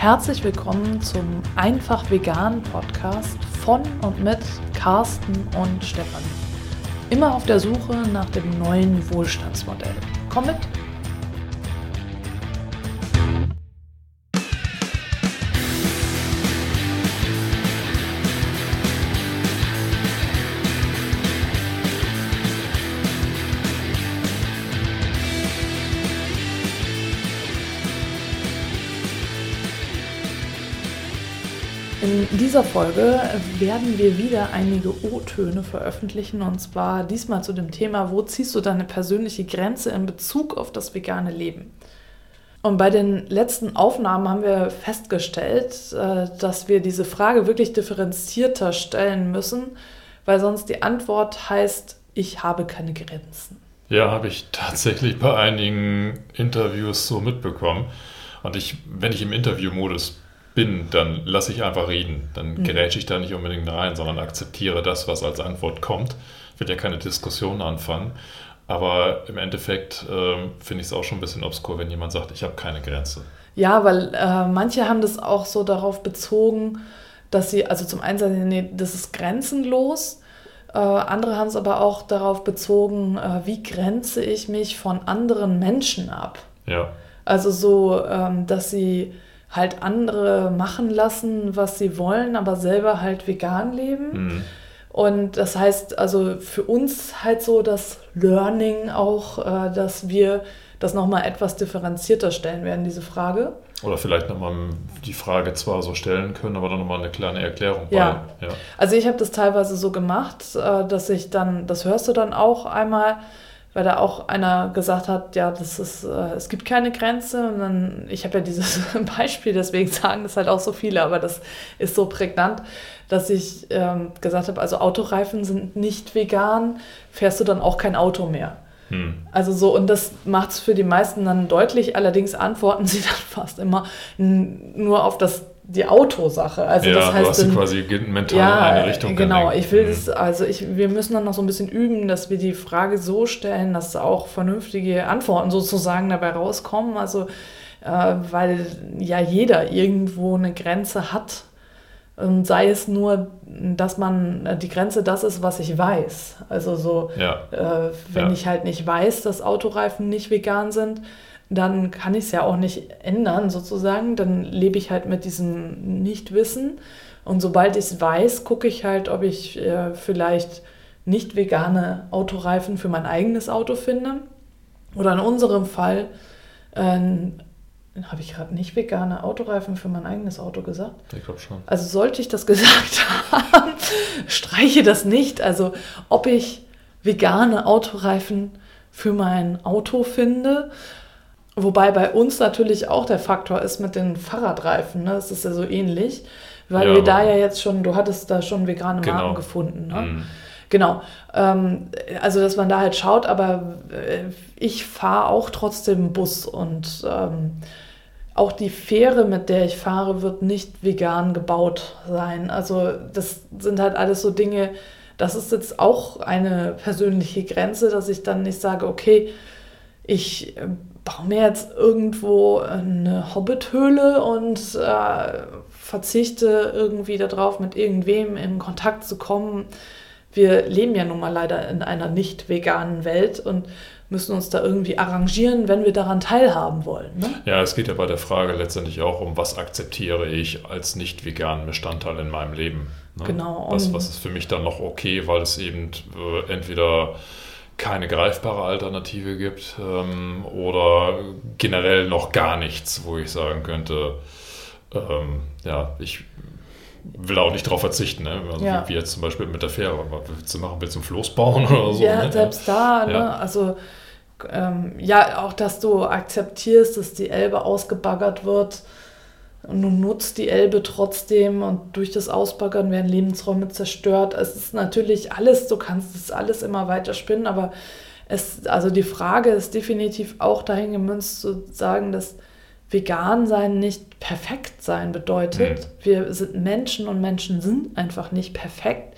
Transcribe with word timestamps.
Herzlich 0.00 0.42
willkommen 0.42 1.02
zum 1.02 1.42
Einfach 1.56 2.10
Vegan 2.10 2.62
Podcast 2.62 3.36
von 3.62 3.82
und 4.00 4.24
mit 4.24 4.38
Carsten 4.72 5.46
und 5.60 5.84
Stefan. 5.84 6.22
Immer 7.10 7.34
auf 7.34 7.44
der 7.44 7.60
Suche 7.60 7.96
nach 8.10 8.30
dem 8.30 8.58
neuen 8.58 9.12
Wohlstandsmodell. 9.12 9.92
Komm 10.30 10.46
mit! 10.46 10.56
In 32.10 32.26
dieser 32.38 32.64
Folge 32.64 33.20
werden 33.60 33.96
wir 33.96 34.18
wieder 34.18 34.48
einige 34.52 34.88
O-Töne 35.04 35.62
veröffentlichen 35.62 36.42
und 36.42 36.58
zwar 36.58 37.04
diesmal 37.04 37.44
zu 37.44 37.52
dem 37.52 37.70
Thema, 37.70 38.10
wo 38.10 38.20
ziehst 38.22 38.52
du 38.56 38.60
deine 38.60 38.82
persönliche 38.82 39.44
Grenze 39.44 39.90
in 39.90 40.06
Bezug 40.06 40.56
auf 40.56 40.72
das 40.72 40.92
vegane 40.92 41.30
Leben? 41.30 41.70
Und 42.62 42.78
bei 42.78 42.90
den 42.90 43.28
letzten 43.28 43.76
Aufnahmen 43.76 44.28
haben 44.28 44.42
wir 44.42 44.70
festgestellt, 44.70 45.92
äh, 45.92 46.26
dass 46.40 46.66
wir 46.66 46.80
diese 46.80 47.04
Frage 47.04 47.46
wirklich 47.46 47.74
differenzierter 47.74 48.72
stellen 48.72 49.30
müssen, 49.30 49.76
weil 50.24 50.40
sonst 50.40 50.64
die 50.64 50.82
Antwort 50.82 51.48
heißt, 51.48 52.00
ich 52.14 52.42
habe 52.42 52.66
keine 52.66 52.92
Grenzen. 52.92 53.58
Ja, 53.88 54.10
habe 54.10 54.26
ich 54.26 54.48
tatsächlich 54.50 55.20
bei 55.20 55.36
einigen 55.36 56.18
Interviews 56.34 57.06
so 57.06 57.20
mitbekommen. 57.20 57.86
Und 58.42 58.56
ich, 58.56 58.78
wenn 58.86 59.12
ich 59.12 59.22
im 59.22 59.32
Interviewmodus 59.32 60.19
bin, 60.60 60.88
dann 60.90 61.22
lasse 61.24 61.52
ich 61.52 61.62
einfach 61.62 61.88
reden. 61.88 62.28
Dann 62.34 62.54
mhm. 62.54 62.64
gerätsche 62.64 62.98
ich 62.98 63.06
da 63.06 63.18
nicht 63.18 63.32
unbedingt 63.32 63.70
rein, 63.70 63.96
sondern 63.96 64.18
akzeptiere 64.18 64.82
das, 64.82 65.08
was 65.08 65.22
als 65.22 65.40
Antwort 65.40 65.80
kommt. 65.80 66.16
Ich 66.54 66.60
will 66.60 66.68
ja 66.68 66.76
keine 66.76 66.98
Diskussion 66.98 67.62
anfangen. 67.62 68.12
Aber 68.66 69.24
im 69.26 69.38
Endeffekt 69.38 70.04
äh, 70.08 70.36
finde 70.60 70.82
ich 70.82 70.88
es 70.88 70.92
auch 70.92 71.02
schon 71.02 71.18
ein 71.18 71.20
bisschen 71.20 71.44
obskur, 71.44 71.78
wenn 71.78 71.90
jemand 71.90 72.12
sagt, 72.12 72.30
ich 72.30 72.42
habe 72.42 72.52
keine 72.54 72.82
Grenze. 72.82 73.22
Ja, 73.54 73.84
weil 73.84 74.14
äh, 74.14 74.46
manche 74.46 74.88
haben 74.88 75.00
das 75.00 75.18
auch 75.18 75.46
so 75.46 75.64
darauf 75.64 76.02
bezogen, 76.02 76.80
dass 77.30 77.50
sie, 77.50 77.66
also 77.66 77.84
zum 77.84 78.00
einen 78.00 78.18
sagen, 78.18 78.46
nee, 78.46 78.70
das 78.72 78.94
ist 78.94 79.12
grenzenlos. 79.12 80.20
Äh, 80.74 80.78
andere 80.78 81.36
haben 81.36 81.48
es 81.48 81.56
aber 81.56 81.80
auch 81.80 82.02
darauf 82.02 82.44
bezogen, 82.44 83.16
äh, 83.16 83.40
wie 83.46 83.62
grenze 83.62 84.22
ich 84.22 84.48
mich 84.48 84.78
von 84.78 85.00
anderen 85.06 85.58
Menschen 85.58 86.10
ab. 86.10 86.38
Ja. 86.66 86.92
Also 87.24 87.50
so, 87.50 88.04
ähm, 88.06 88.46
dass 88.46 88.70
sie 88.70 89.14
halt 89.50 89.82
andere 89.82 90.50
machen 90.50 90.90
lassen, 90.90 91.56
was 91.56 91.78
sie 91.78 91.98
wollen, 91.98 92.36
aber 92.36 92.56
selber 92.56 93.00
halt 93.00 93.26
vegan 93.26 93.72
leben. 93.72 94.12
Mhm. 94.12 94.44
Und 94.90 95.36
das 95.36 95.56
heißt 95.56 95.98
also 95.98 96.36
für 96.38 96.62
uns 96.64 97.22
halt 97.24 97.42
so 97.42 97.62
das 97.62 97.98
Learning 98.14 98.90
auch, 98.90 99.38
äh, 99.38 99.72
dass 99.72 100.08
wir 100.08 100.42
das 100.80 100.94
nochmal 100.94 101.24
etwas 101.26 101.56
differenzierter 101.56 102.30
stellen 102.30 102.64
werden, 102.64 102.84
diese 102.84 103.02
Frage. 103.02 103.52
Oder 103.82 103.98
vielleicht 103.98 104.28
nochmal 104.28 104.54
die 105.04 105.12
Frage 105.12 105.52
zwar 105.54 105.82
so 105.82 105.94
stellen 105.94 106.34
können, 106.34 106.56
aber 106.56 106.68
dann 106.68 106.78
nochmal 106.80 106.98
eine 106.98 107.10
kleine 107.10 107.40
Erklärung. 107.40 107.86
Ja. 107.90 108.26
Ja. 108.40 108.48
Also 108.76 108.96
ich 108.96 109.06
habe 109.06 109.16
das 109.16 109.30
teilweise 109.30 109.76
so 109.76 109.92
gemacht, 109.92 110.44
äh, 110.54 110.86
dass 110.86 111.08
ich 111.08 111.30
dann, 111.30 111.66
das 111.66 111.84
hörst 111.84 112.08
du 112.08 112.12
dann 112.12 112.32
auch 112.34 112.66
einmal, 112.66 113.18
weil 113.72 113.84
da 113.84 113.98
auch 113.98 114.28
einer 114.28 114.70
gesagt 114.74 115.08
hat, 115.08 115.36
ja, 115.36 115.50
das 115.50 115.78
ist, 115.78 116.04
äh, 116.04 116.34
es 116.34 116.48
gibt 116.48 116.64
keine 116.64 116.90
Grenze. 116.90 117.48
Und 117.48 117.60
dann, 117.60 118.06
ich 118.08 118.24
habe 118.24 118.38
ja 118.38 118.44
dieses 118.44 118.80
Beispiel, 119.16 119.52
deswegen 119.52 119.90
sagen 119.90 120.24
das 120.24 120.36
halt 120.36 120.48
auch 120.48 120.60
so 120.60 120.72
viele, 120.72 121.02
aber 121.02 121.18
das 121.18 121.40
ist 121.78 121.94
so 121.94 122.06
prägnant, 122.06 122.62
dass 123.08 123.30
ich 123.30 123.68
ähm, 123.70 124.12
gesagt 124.20 124.48
habe, 124.48 124.60
also 124.60 124.78
Autoreifen 124.78 125.44
sind 125.44 125.76
nicht 125.76 126.14
vegan, 126.14 126.80
fährst 127.12 127.38
du 127.40 127.44
dann 127.44 127.60
auch 127.60 127.78
kein 127.78 127.94
Auto 127.94 128.26
mehr. 128.26 128.56
Hm. 128.88 129.14
Also 129.30 129.52
so, 129.52 129.74
und 129.76 129.86
das 129.86 130.10
macht 130.24 130.50
es 130.50 130.60
für 130.60 130.74
die 130.74 130.82
meisten 130.82 131.24
dann 131.24 131.46
deutlich, 131.46 131.94
allerdings 131.94 132.34
antworten 132.34 132.86
sie 132.86 133.00
dann 133.00 133.12
fast 133.12 133.58
immer 133.60 133.86
nur 134.18 135.04
auf 135.04 135.16
das 135.16 135.44
die 135.72 135.86
Autosache. 135.86 136.64
Also 136.64 136.88
ja, 136.88 136.96
das 136.96 137.12
heißt, 137.12 137.24
du 137.24 137.28
hast 137.28 137.42
dann, 137.42 137.54
quasi 137.54 137.84
mental 138.08 138.38
ja, 138.38 138.68
in 138.70 138.74
eine 138.74 138.86
Richtung. 138.88 139.14
Genau, 139.14 139.52
ich 139.52 139.70
will 139.70 139.84
mhm. 139.84 139.88
das, 139.88 140.08
also 140.08 140.44
ich, 140.44 140.76
wir 140.76 140.88
müssen 140.88 141.12
dann 141.12 141.24
noch 141.24 141.34
so 141.34 141.42
ein 141.42 141.46
bisschen 141.46 141.68
üben, 141.68 142.08
dass 142.08 142.28
wir 142.28 142.38
die 142.38 142.54
Frage 142.54 142.98
so 142.98 143.26
stellen, 143.26 143.72
dass 143.72 143.94
auch 143.94 144.26
vernünftige 144.26 145.06
Antworten 145.06 145.50
sozusagen 145.50 146.08
dabei 146.08 146.30
rauskommen. 146.30 146.96
Also 146.96 147.28
äh, 147.82 148.14
weil 148.30 148.66
ja 148.98 149.20
jeder 149.20 149.70
irgendwo 149.70 150.36
eine 150.36 150.52
Grenze 150.52 151.12
hat. 151.12 151.44
Und 152.16 152.46
sei 152.46 152.68
es 152.68 152.86
nur, 152.86 153.28
dass 153.46 153.96
man 153.96 154.44
äh, 154.44 154.56
die 154.58 154.68
Grenze 154.68 155.02
das 155.02 155.24
ist, 155.24 155.42
was 155.42 155.60
ich 155.60 155.78
weiß. 155.78 156.36
Also 156.48 156.76
so, 156.76 157.10
ja. 157.16 157.44
äh, 157.52 157.92
wenn 158.12 158.26
ja. 158.26 158.32
ich 158.32 158.46
halt 158.46 158.64
nicht 158.64 158.86
weiß, 158.86 159.22
dass 159.22 159.40
Autoreifen 159.40 160.08
nicht 160.08 160.30
vegan 160.30 160.72
sind, 160.72 161.00
dann 161.50 161.90
kann 161.90 162.14
ich 162.14 162.24
es 162.26 162.30
ja 162.30 162.42
auch 162.42 162.56
nicht 162.56 162.90
ändern 163.02 163.50
sozusagen. 163.50 164.14
Dann 164.14 164.44
lebe 164.44 164.78
ich 164.78 164.90
halt 164.92 165.06
mit 165.06 165.24
diesem 165.24 166.00
Nichtwissen. 166.02 166.78
Und 167.24 167.40
sobald 167.40 167.76
ich 167.76 167.84
es 167.84 168.00
weiß, 168.00 168.44
gucke 168.44 168.68
ich 168.68 168.84
halt, 168.84 169.08
ob 169.08 169.24
ich 169.24 169.58
äh, 169.58 169.94
vielleicht 169.94 170.62
nicht 171.04 171.34
vegane 171.34 172.06
Autoreifen 172.12 172.78
für 172.78 172.88
mein 172.88 173.04
eigenes 173.04 173.48
Auto 173.48 173.74
finde. 173.74 174.22
Oder 174.94 175.12
in 175.12 175.18
unserem 175.18 175.66
Fall 175.66 176.06
äh, 176.72 177.00
habe 178.02 178.20
ich 178.20 178.34
gerade 178.34 178.54
nicht 178.54 178.76
vegane 178.76 179.24
Autoreifen 179.24 179.76
für 179.76 179.88
mein 179.88 180.06
eigenes 180.06 180.38
Auto 180.38 180.62
gesagt? 180.62 181.12
Ich 181.16 181.24
glaube 181.24 181.40
schon. 181.40 181.58
Also 181.66 181.88
sollte 181.88 182.22
ich 182.22 182.28
das 182.28 182.46
gesagt 182.46 183.04
haben, 183.32 183.72
streiche 184.28 184.84
das 184.84 185.04
nicht. 185.04 185.40
Also 185.40 185.72
ob 186.08 186.26
ich 186.28 186.64
vegane 187.02 187.66
Autoreifen 187.66 188.52
für 188.92 189.12
mein 189.12 189.64
Auto 189.64 190.04
finde 190.04 190.70
Wobei 191.62 191.90
bei 191.90 192.10
uns 192.10 192.38
natürlich 192.38 192.88
auch 192.88 193.06
der 193.06 193.18
Faktor 193.18 193.62
ist 193.62 193.80
mit 193.80 193.94
den 193.94 194.16
Fahrradreifen. 194.16 195.04
Ne? 195.04 195.10
Das 195.10 195.30
ist 195.30 195.44
ja 195.44 195.52
so 195.52 195.64
ähnlich, 195.64 196.24
weil 196.68 196.88
ja, 196.88 196.94
wir 196.94 197.02
da 197.02 197.22
ja 197.22 197.36
jetzt 197.36 197.60
schon, 197.62 197.82
du 197.82 197.94
hattest 197.94 198.30
da 198.30 198.42
schon 198.42 198.66
vegane 198.66 199.00
genau. 199.00 199.16
Marken 199.16 199.34
gefunden. 199.34 199.86
Ne? 199.88 200.00
Mhm. 200.00 200.22
Genau. 200.68 201.02
Ähm, 201.34 201.88
also, 202.22 202.40
dass 202.40 202.56
man 202.56 202.68
da 202.68 202.78
halt 202.78 202.96
schaut, 202.96 203.26
aber 203.26 203.74
äh, 203.90 204.32
ich 204.56 204.86
fahre 204.86 205.28
auch 205.28 205.50
trotzdem 205.50 206.12
Bus 206.12 206.46
und 206.46 207.04
ähm, 207.04 207.58
auch 208.34 208.52
die 208.52 208.70
Fähre, 208.70 209.24
mit 209.24 209.48
der 209.48 209.64
ich 209.64 209.76
fahre, 209.76 210.22
wird 210.22 210.42
nicht 210.42 210.82
vegan 210.82 211.34
gebaut 211.34 211.96
sein. 212.08 212.50
Also, 212.50 212.92
das 213.12 213.42
sind 213.58 213.80
halt 213.80 213.96
alles 213.96 214.22
so 214.22 214.30
Dinge, 214.30 214.70
das 215.20 215.34
ist 215.34 215.52
jetzt 215.52 215.78
auch 215.78 216.20
eine 216.20 216.76
persönliche 216.82 217.44
Grenze, 217.44 217.90
dass 217.90 218.08
ich 218.08 218.22
dann 218.22 218.42
nicht 218.42 218.60
sage, 218.60 218.86
okay, 218.86 219.28
ich 220.04 220.56
äh, 220.56 220.68
baue 221.10 221.26
mir 221.26 221.42
jetzt 221.42 221.72
irgendwo 221.72 222.58
eine 222.58 223.34
Hobbithöhle 223.34 224.22
und 224.22 224.58
äh, 224.74 225.42
verzichte 225.70 226.72
irgendwie 226.74 227.18
darauf, 227.18 227.60
mit 227.60 227.76
irgendwem 227.76 228.36
in 228.36 228.58
Kontakt 228.58 229.04
zu 229.04 229.18
kommen. 229.18 229.66
Wir 230.32 230.68
leben 230.68 230.94
ja 230.94 231.04
nun 231.04 231.18
mal 231.18 231.32
leider 231.32 231.68
in 231.68 231.82
einer 231.82 232.08
nicht 232.08 232.48
veganen 232.48 233.04
Welt 233.04 233.40
und 233.40 233.66
müssen 234.08 234.34
uns 234.34 234.50
da 234.50 234.62
irgendwie 234.62 234.98
arrangieren, 234.98 235.68
wenn 235.68 235.84
wir 235.84 235.92
daran 235.92 236.20
teilhaben 236.20 236.84
wollen. 236.84 237.18
Ne? 237.18 237.28
Ja, 237.44 237.62
es 237.62 237.74
geht 237.74 237.88
ja 237.88 237.94
bei 237.94 238.06
der 238.06 238.18
Frage 238.18 238.52
letztendlich 238.54 239.00
auch 239.02 239.20
um, 239.20 239.36
was 239.36 239.56
akzeptiere 239.56 240.26
ich 240.26 240.66
als 240.66 240.96
nicht 240.96 241.24
veganen 241.24 241.66
Bestandteil 241.66 242.18
in 242.18 242.28
meinem 242.28 242.52
Leben. 242.52 242.88
Ne? 243.16 243.24
Genau. 243.24 243.68
Was, 243.70 243.92
was 243.92 244.08
ist 244.08 244.18
für 244.18 244.30
mich 244.30 244.48
dann 244.48 244.64
noch 244.64 244.80
okay, 244.80 245.26
weil 245.26 245.42
es 245.42 245.58
eben 245.58 245.90
äh, 246.16 246.52
entweder 246.52 247.14
keine 247.80 248.08
greifbare 248.08 248.62
Alternative 248.62 249.38
gibt 249.38 249.76
ähm, 249.80 250.44
oder 250.44 251.18
generell 251.56 252.08
noch 252.08 252.30
gar 252.30 252.58
nichts, 252.58 253.02
wo 253.04 253.16
ich 253.16 253.32
sagen 253.32 253.62
könnte, 253.62 254.16
ähm, 254.94 255.40
ja, 255.64 255.96
ich 255.98 256.24
will 257.02 257.38
auch 257.38 257.52
nicht 257.52 257.66
darauf 257.66 257.80
verzichten, 257.80 258.24
ne? 258.24 258.42
also 258.52 258.64
ja. 258.64 258.84
wie, 258.84 258.90
wie, 258.90 258.98
jetzt 258.98 259.12
zum 259.12 259.22
Beispiel 259.22 259.46
mit 259.46 259.62
der 259.62 259.70
Fähre. 259.70 260.04
Was 260.10 260.28
willst 260.28 260.54
du 260.54 260.58
machen? 260.58 260.76
Willst 260.80 260.94
du 260.94 261.00
ein 261.00 261.04
Floß 261.04 261.34
bauen 261.34 261.66
oder 261.70 261.94
so? 261.94 262.04
Ja, 262.04 262.24
ne? 262.24 262.32
selbst 262.32 262.68
da, 262.68 263.06
ne? 263.06 263.12
Ja. 263.14 263.30
also 263.30 263.76
ähm, 264.50 264.94
ja, 264.98 265.42
auch 265.42 265.54
dass 265.54 265.80
du 265.80 266.04
akzeptierst, 266.04 266.98
dass 266.98 267.14
die 267.14 267.30
Elbe 267.30 267.64
ausgebaggert 267.64 268.44
wird 268.44 268.82
und 269.62 269.82
du 269.82 269.90
nutzt 269.90 270.38
die 270.38 270.48
Elbe 270.48 270.82
trotzdem 270.82 271.62
und 271.62 271.96
durch 271.96 272.10
das 272.10 272.28
Ausbaggern 272.28 272.90
werden 272.90 273.08
Lebensräume 273.08 273.68
zerstört. 273.68 274.34
Es 274.34 274.56
ist 274.56 274.74
natürlich 274.74 275.32
alles, 275.32 275.68
du 275.68 275.76
kannst 275.76 276.14
es 276.14 276.30
alles 276.30 276.62
immer 276.62 276.88
weiter 276.88 277.14
spinnen, 277.14 277.46
aber 277.46 277.72
es, 278.28 278.66
also 278.66 278.90
die 278.90 279.02
Frage 279.02 279.50
ist 279.50 279.74
definitiv 279.74 280.36
auch 280.38 280.62
dahin 280.62 280.92
gemünzt 280.92 281.40
zu 281.40 281.64
sagen, 281.72 282.12
dass 282.12 282.36
vegan 282.88 283.46
sein 283.46 283.78
nicht 283.78 284.18
perfekt 284.18 284.82
sein 284.82 285.12
bedeutet. 285.12 285.80
Mhm. 285.80 286.04
Wir 286.04 286.34
sind 286.34 286.54
Menschen 286.54 287.06
und 287.06 287.20
Menschen 287.20 287.60
sind 287.60 287.96
einfach 287.98 288.32
nicht 288.32 288.54
perfekt. 288.54 289.16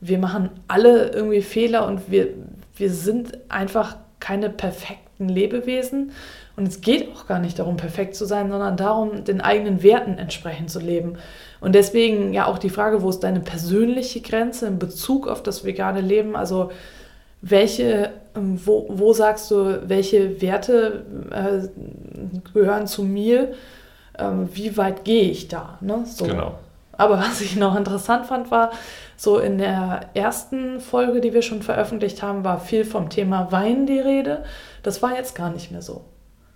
Wir 0.00 0.18
machen 0.18 0.50
alle 0.68 1.10
irgendwie 1.10 1.42
Fehler 1.42 1.86
und 1.86 2.10
wir, 2.10 2.28
wir 2.76 2.90
sind 2.90 3.38
einfach 3.50 3.96
keine 4.20 4.48
perfekten 4.48 5.12
perfekten 5.22 5.28
Lebewesen. 5.28 6.12
Und 6.56 6.68
es 6.68 6.80
geht 6.82 7.08
auch 7.14 7.26
gar 7.26 7.38
nicht 7.38 7.58
darum, 7.58 7.76
perfekt 7.76 8.14
zu 8.14 8.26
sein, 8.26 8.50
sondern 8.50 8.76
darum, 8.76 9.24
den 9.24 9.40
eigenen 9.40 9.82
Werten 9.82 10.18
entsprechend 10.18 10.70
zu 10.70 10.80
leben. 10.80 11.14
Und 11.60 11.74
deswegen 11.74 12.32
ja 12.32 12.46
auch 12.46 12.58
die 12.58 12.70
Frage, 12.70 13.02
wo 13.02 13.08
ist 13.08 13.20
deine 13.20 13.40
persönliche 13.40 14.20
Grenze 14.20 14.66
in 14.66 14.78
Bezug 14.78 15.28
auf 15.28 15.42
das 15.42 15.64
vegane 15.64 16.00
Leben? 16.02 16.36
Also 16.36 16.70
welche, 17.40 18.10
ähm, 18.36 18.60
wo, 18.64 18.86
wo 18.88 19.12
sagst 19.12 19.50
du, 19.50 19.82
welche 19.88 20.40
Werte 20.42 21.04
äh, 21.30 21.68
gehören 22.52 22.86
zu 22.86 23.02
mir? 23.02 23.54
Ähm, 24.18 24.48
wie 24.52 24.76
weit 24.76 25.04
gehe 25.04 25.30
ich 25.30 25.48
da? 25.48 25.78
Ne? 25.80 26.04
So. 26.04 26.26
Genau. 26.26 26.54
Aber 26.92 27.18
was 27.18 27.40
ich 27.40 27.56
noch 27.56 27.74
interessant 27.74 28.26
fand, 28.26 28.50
war, 28.50 28.70
so 29.16 29.38
in 29.38 29.58
der 29.58 30.10
ersten 30.14 30.80
Folge, 30.80 31.20
die 31.20 31.32
wir 31.32 31.42
schon 31.42 31.62
veröffentlicht 31.62 32.22
haben, 32.22 32.44
war 32.44 32.60
viel 32.60 32.84
vom 32.84 33.08
Thema 33.08 33.50
Wein 33.50 33.86
die 33.86 33.98
Rede. 33.98 34.44
Das 34.82 35.02
war 35.02 35.16
jetzt 35.16 35.34
gar 35.34 35.50
nicht 35.50 35.70
mehr 35.70 35.82
so. 35.82 36.02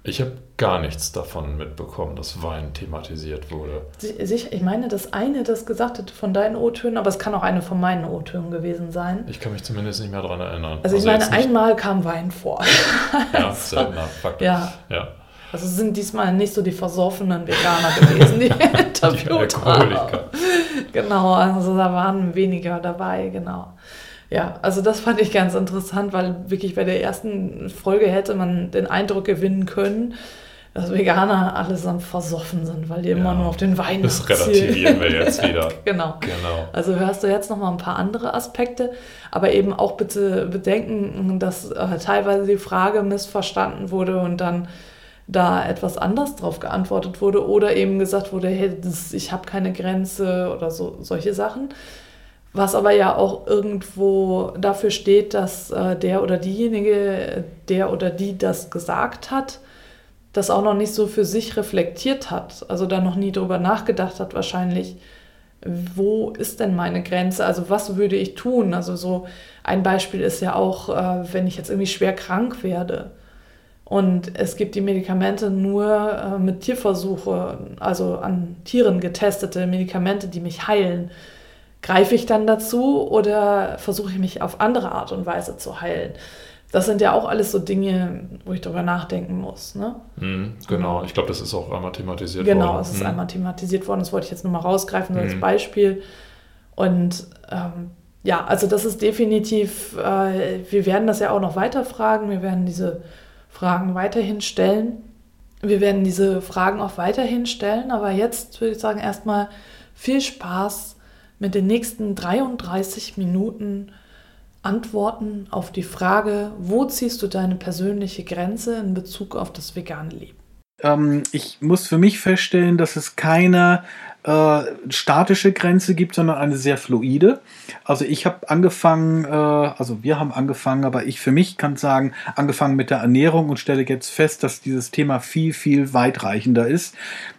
Ich 0.06 0.20
habe 0.20 0.32
gar 0.56 0.78
nichts 0.80 1.10
davon 1.10 1.56
mitbekommen, 1.56 2.14
dass 2.14 2.42
Wein 2.42 2.72
thematisiert 2.72 3.50
wurde. 3.50 3.82
Sicher, 3.98 4.52
ich 4.52 4.62
meine, 4.62 4.86
das 4.88 5.12
eine, 5.12 5.42
das 5.42 5.66
gesagt 5.66 5.98
hat 5.98 6.10
von 6.10 6.32
deinen 6.32 6.54
O-Tönen, 6.54 6.96
aber 6.96 7.08
es 7.08 7.18
kann 7.18 7.34
auch 7.34 7.42
eine 7.42 7.60
von 7.60 7.80
meinen 7.80 8.04
O-Tönen 8.04 8.52
gewesen 8.52 8.92
sein. 8.92 9.24
Ich 9.28 9.40
kann 9.40 9.52
mich 9.52 9.64
zumindest 9.64 10.00
nicht 10.00 10.12
mehr 10.12 10.22
daran 10.22 10.40
erinnern. 10.40 10.78
Also, 10.82 10.96
ich 10.96 11.08
also 11.08 11.30
meine, 11.30 11.32
einmal 11.32 11.74
kam 11.74 12.04
Wein 12.04 12.30
vor. 12.30 12.64
ja, 13.32 13.52
seltener, 13.54 14.04
faktisch. 14.04 14.46
Ja. 14.46 14.72
ja. 14.88 15.08
Also 15.52 15.66
sind 15.66 15.96
diesmal 15.96 16.32
nicht 16.32 16.54
so 16.54 16.62
die 16.62 16.72
versoffenen 16.72 17.46
Veganer 17.46 17.90
gewesen, 18.00 18.40
die 18.40 18.46
interviewt 18.78 19.64
haben. 19.64 19.96
Genau, 20.92 21.34
also 21.34 21.76
da 21.76 21.92
waren 21.92 22.34
weniger 22.34 22.78
dabei, 22.78 23.28
genau. 23.28 23.74
Ja, 24.30 24.58
also 24.62 24.82
das 24.82 25.00
fand 25.00 25.20
ich 25.20 25.32
ganz 25.32 25.54
interessant, 25.54 26.12
weil 26.12 26.36
wirklich 26.48 26.74
bei 26.74 26.84
der 26.84 27.02
ersten 27.02 27.70
Folge 27.70 28.08
hätte 28.08 28.34
man 28.34 28.70
den 28.70 28.86
Eindruck 28.86 29.24
gewinnen 29.24 29.66
können, 29.66 30.14
dass 30.74 30.92
Veganer 30.92 31.56
allesamt 31.56 32.02
versoffen 32.02 32.66
sind, 32.66 32.90
weil 32.90 33.02
die 33.02 33.08
ja, 33.08 33.16
immer 33.16 33.34
nur 33.34 33.46
auf 33.46 33.56
den 33.56 33.78
Wein 33.78 34.02
Das 34.02 34.28
relativieren 34.28 35.00
wir 35.00 35.10
jetzt 35.10 35.42
wieder. 35.48 35.68
genau. 35.84 36.16
genau. 36.20 36.68
Also 36.72 36.96
hörst 36.96 37.22
du 37.22 37.28
jetzt 37.28 37.48
noch 37.48 37.56
mal 37.56 37.70
ein 37.70 37.78
paar 37.78 37.96
andere 37.96 38.34
Aspekte, 38.34 38.90
aber 39.30 39.52
eben 39.52 39.72
auch 39.72 39.92
bitte 39.92 40.46
bedenken, 40.46 41.38
dass 41.38 41.70
äh, 41.70 41.98
teilweise 41.98 42.46
die 42.46 42.58
Frage 42.58 43.02
missverstanden 43.02 43.90
wurde 43.90 44.20
und 44.20 44.38
dann 44.38 44.68
da 45.28 45.66
etwas 45.66 45.98
anders 45.98 46.36
drauf 46.36 46.60
geantwortet 46.60 47.20
wurde 47.20 47.46
oder 47.48 47.74
eben 47.74 47.98
gesagt 47.98 48.32
wurde, 48.32 48.48
hey, 48.48 48.70
das, 48.80 49.12
ich 49.12 49.32
habe 49.32 49.46
keine 49.46 49.72
Grenze 49.72 50.52
oder 50.54 50.70
so 50.70 50.98
solche 51.00 51.32
Sachen 51.32 51.70
was 52.56 52.74
aber 52.74 52.92
ja 52.92 53.14
auch 53.16 53.46
irgendwo 53.46 54.52
dafür 54.58 54.90
steht, 54.90 55.34
dass 55.34 55.70
äh, 55.70 55.96
der 55.96 56.22
oder 56.22 56.38
diejenige, 56.38 57.44
der 57.68 57.92
oder 57.92 58.10
die 58.10 58.38
das 58.38 58.70
gesagt 58.70 59.30
hat, 59.30 59.60
das 60.32 60.50
auch 60.50 60.62
noch 60.62 60.74
nicht 60.74 60.94
so 60.94 61.06
für 61.06 61.24
sich 61.24 61.56
reflektiert 61.56 62.30
hat, 62.30 62.66
also 62.68 62.86
da 62.86 63.00
noch 63.00 63.16
nie 63.16 63.32
drüber 63.32 63.58
nachgedacht 63.58 64.20
hat 64.20 64.34
wahrscheinlich, 64.34 64.96
wo 65.94 66.30
ist 66.30 66.60
denn 66.60 66.76
meine 66.76 67.02
Grenze, 67.02 67.44
also 67.44 67.70
was 67.70 67.96
würde 67.96 68.16
ich 68.16 68.34
tun, 68.34 68.74
also 68.74 68.96
so 68.96 69.26
ein 69.64 69.82
Beispiel 69.82 70.20
ist 70.20 70.40
ja 70.40 70.54
auch, 70.54 70.88
äh, 70.90 71.32
wenn 71.32 71.46
ich 71.46 71.56
jetzt 71.56 71.70
irgendwie 71.70 71.86
schwer 71.86 72.14
krank 72.14 72.62
werde 72.62 73.12
und 73.84 74.38
es 74.38 74.56
gibt 74.56 74.74
die 74.74 74.80
Medikamente 74.80 75.48
nur 75.50 76.12
äh, 76.12 76.38
mit 76.38 76.60
Tierversuche, 76.62 77.58
also 77.80 78.16
an 78.18 78.56
Tieren 78.64 79.00
getestete 79.00 79.66
Medikamente, 79.66 80.28
die 80.28 80.40
mich 80.40 80.66
heilen 80.66 81.10
Greife 81.82 82.14
ich 82.14 82.26
dann 82.26 82.46
dazu 82.46 83.08
oder 83.08 83.78
versuche 83.78 84.10
ich 84.10 84.18
mich 84.18 84.42
auf 84.42 84.60
andere 84.60 84.92
Art 84.92 85.12
und 85.12 85.26
Weise 85.26 85.56
zu 85.56 85.80
heilen? 85.80 86.14
Das 86.72 86.84
sind 86.86 87.00
ja 87.00 87.12
auch 87.12 87.26
alles 87.26 87.52
so 87.52 87.58
Dinge, 87.58 88.28
wo 88.44 88.52
ich 88.52 88.60
darüber 88.60 88.82
nachdenken 88.82 89.40
muss. 89.40 89.76
Ne? 89.76 89.94
Mhm, 90.16 90.54
genau, 90.66 91.04
ich 91.04 91.14
glaube, 91.14 91.28
das 91.28 91.40
ist 91.40 91.54
auch 91.54 91.70
einmal 91.70 91.92
thematisiert 91.92 92.44
genau, 92.44 92.60
worden. 92.60 92.70
Genau, 92.70 92.80
es 92.80 92.90
ist 92.90 93.00
mhm. 93.00 93.06
einmal 93.06 93.26
thematisiert 93.28 93.86
worden. 93.86 94.00
Das 94.00 94.12
wollte 94.12 94.26
ich 94.26 94.30
jetzt 94.32 94.42
nur 94.42 94.52
mal 94.52 94.58
rausgreifen 94.58 95.14
so 95.14 95.20
mhm. 95.20 95.28
als 95.28 95.40
Beispiel. 95.40 96.02
Und 96.74 97.28
ähm, 97.50 97.92
ja, 98.24 98.44
also 98.44 98.66
das 98.66 98.84
ist 98.84 99.00
definitiv, 99.00 99.96
äh, 99.96 100.70
wir 100.70 100.86
werden 100.86 101.06
das 101.06 101.20
ja 101.20 101.30
auch 101.30 101.40
noch 101.40 101.54
weiter 101.54 101.84
fragen. 101.84 102.30
Wir 102.30 102.42
werden 102.42 102.66
diese 102.66 103.02
Fragen 103.48 103.94
weiterhin 103.94 104.40
stellen. 104.40 105.04
Wir 105.62 105.80
werden 105.80 106.02
diese 106.02 106.42
Fragen 106.42 106.80
auch 106.80 106.98
weiterhin 106.98 107.46
stellen. 107.46 107.92
Aber 107.92 108.10
jetzt 108.10 108.60
würde 108.60 108.72
ich 108.72 108.80
sagen, 108.80 108.98
erstmal 108.98 109.48
viel 109.94 110.20
Spaß 110.20 110.95
mit 111.38 111.54
den 111.54 111.66
nächsten 111.66 112.14
33 112.14 113.16
Minuten 113.16 113.92
Antworten 114.62 115.46
auf 115.50 115.70
die 115.70 115.84
Frage, 115.84 116.50
wo 116.58 116.84
ziehst 116.86 117.22
du 117.22 117.28
deine 117.28 117.54
persönliche 117.54 118.24
Grenze 118.24 118.78
in 118.78 118.94
Bezug 118.94 119.36
auf 119.36 119.52
das 119.52 119.76
vegane 119.76 120.10
Leben? 120.10 120.38
Ähm, 120.82 121.22
ich 121.32 121.58
muss 121.60 121.86
für 121.86 121.98
mich 121.98 122.18
feststellen, 122.18 122.76
dass 122.76 122.96
es 122.96 123.16
keine 123.16 123.84
äh, 124.24 124.62
statische 124.88 125.52
Grenze 125.52 125.94
gibt, 125.94 126.16
sondern 126.16 126.36
eine 126.36 126.56
sehr 126.56 126.76
fluide. 126.76 127.40
Also 127.84 128.04
ich 128.04 128.26
habe 128.26 128.50
angefangen, 128.50 129.24
äh, 129.24 129.28
also 129.28 130.02
wir 130.02 130.18
haben 130.18 130.32
angefangen, 130.32 130.84
aber 130.84 131.06
ich 131.06 131.20
für 131.20 131.32
mich 131.32 131.56
kann 131.56 131.76
sagen, 131.76 132.12
angefangen 132.34 132.74
mit 132.74 132.90
der 132.90 132.98
Ernährung 132.98 133.48
und 133.48 133.58
stelle 133.58 133.86
jetzt 133.88 134.10
fest, 134.10 134.42
dass 134.42 134.60
dieses 134.60 134.90
Thema 134.90 135.20
viel, 135.20 135.52
viel 135.52 135.94
weitreichender 135.94 136.66
ist 136.66 136.96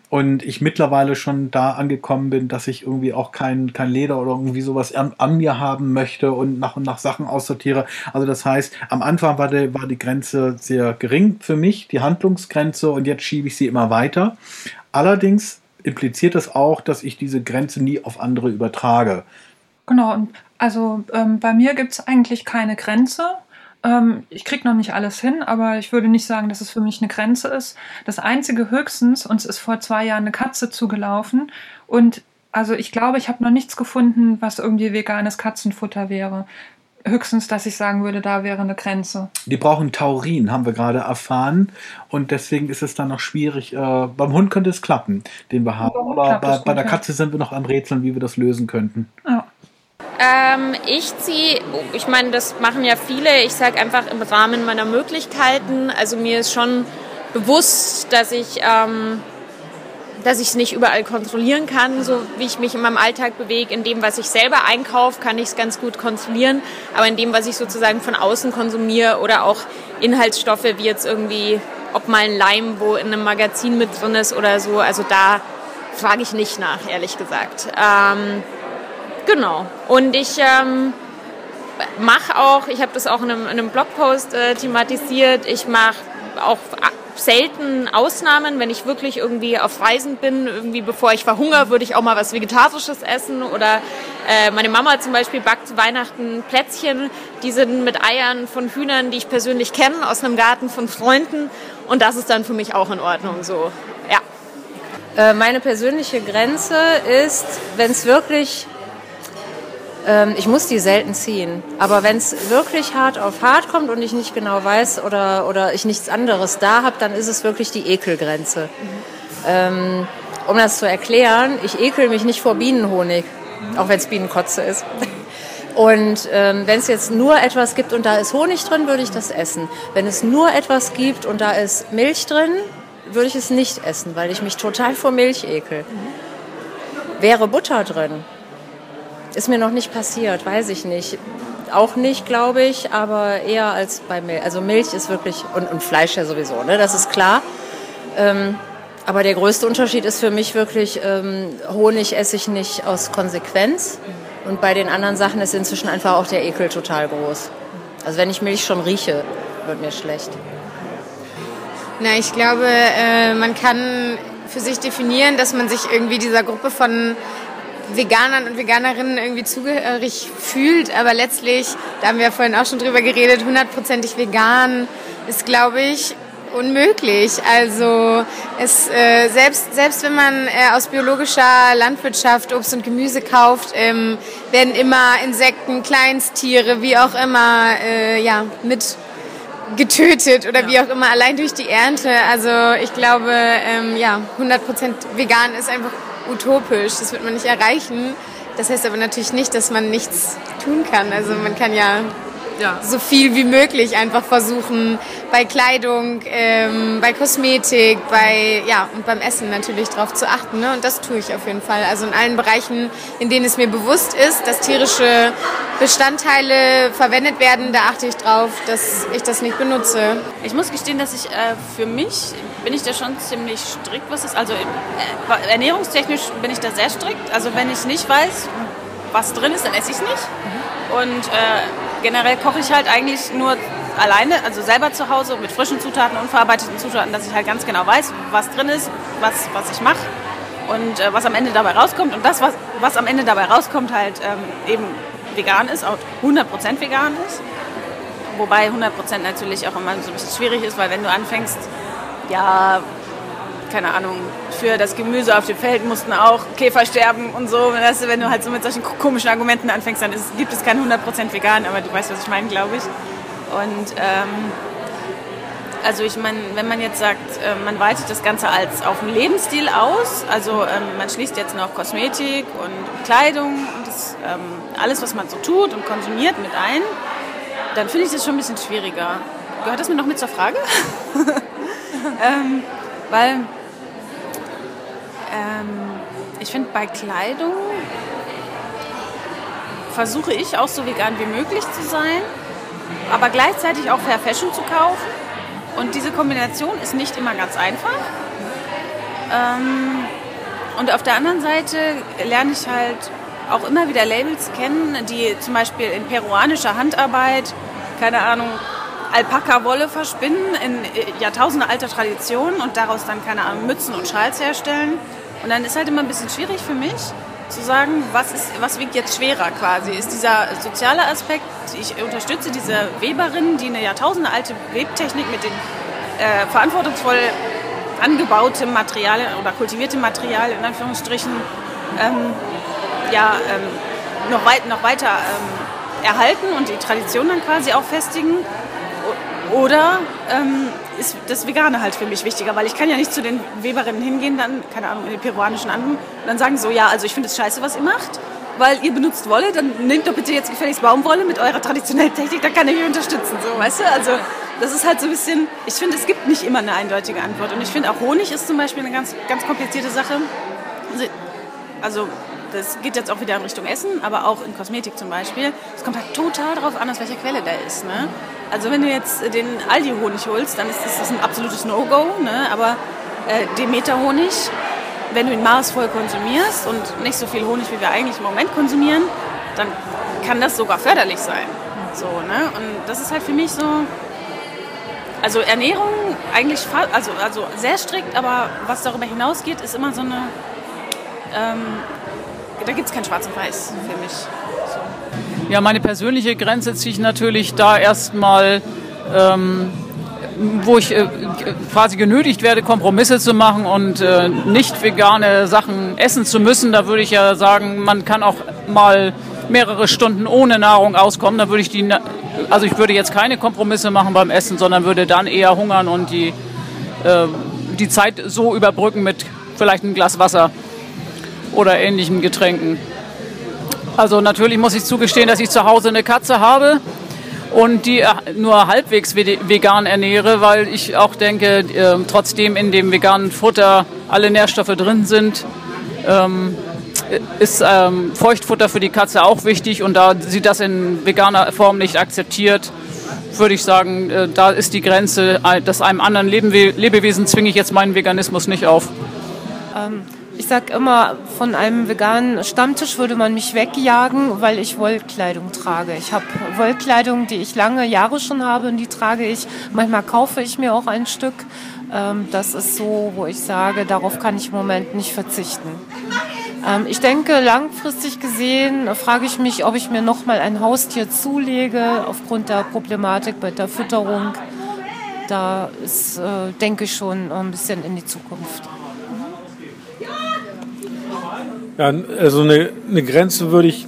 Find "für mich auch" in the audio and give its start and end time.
102.45-102.91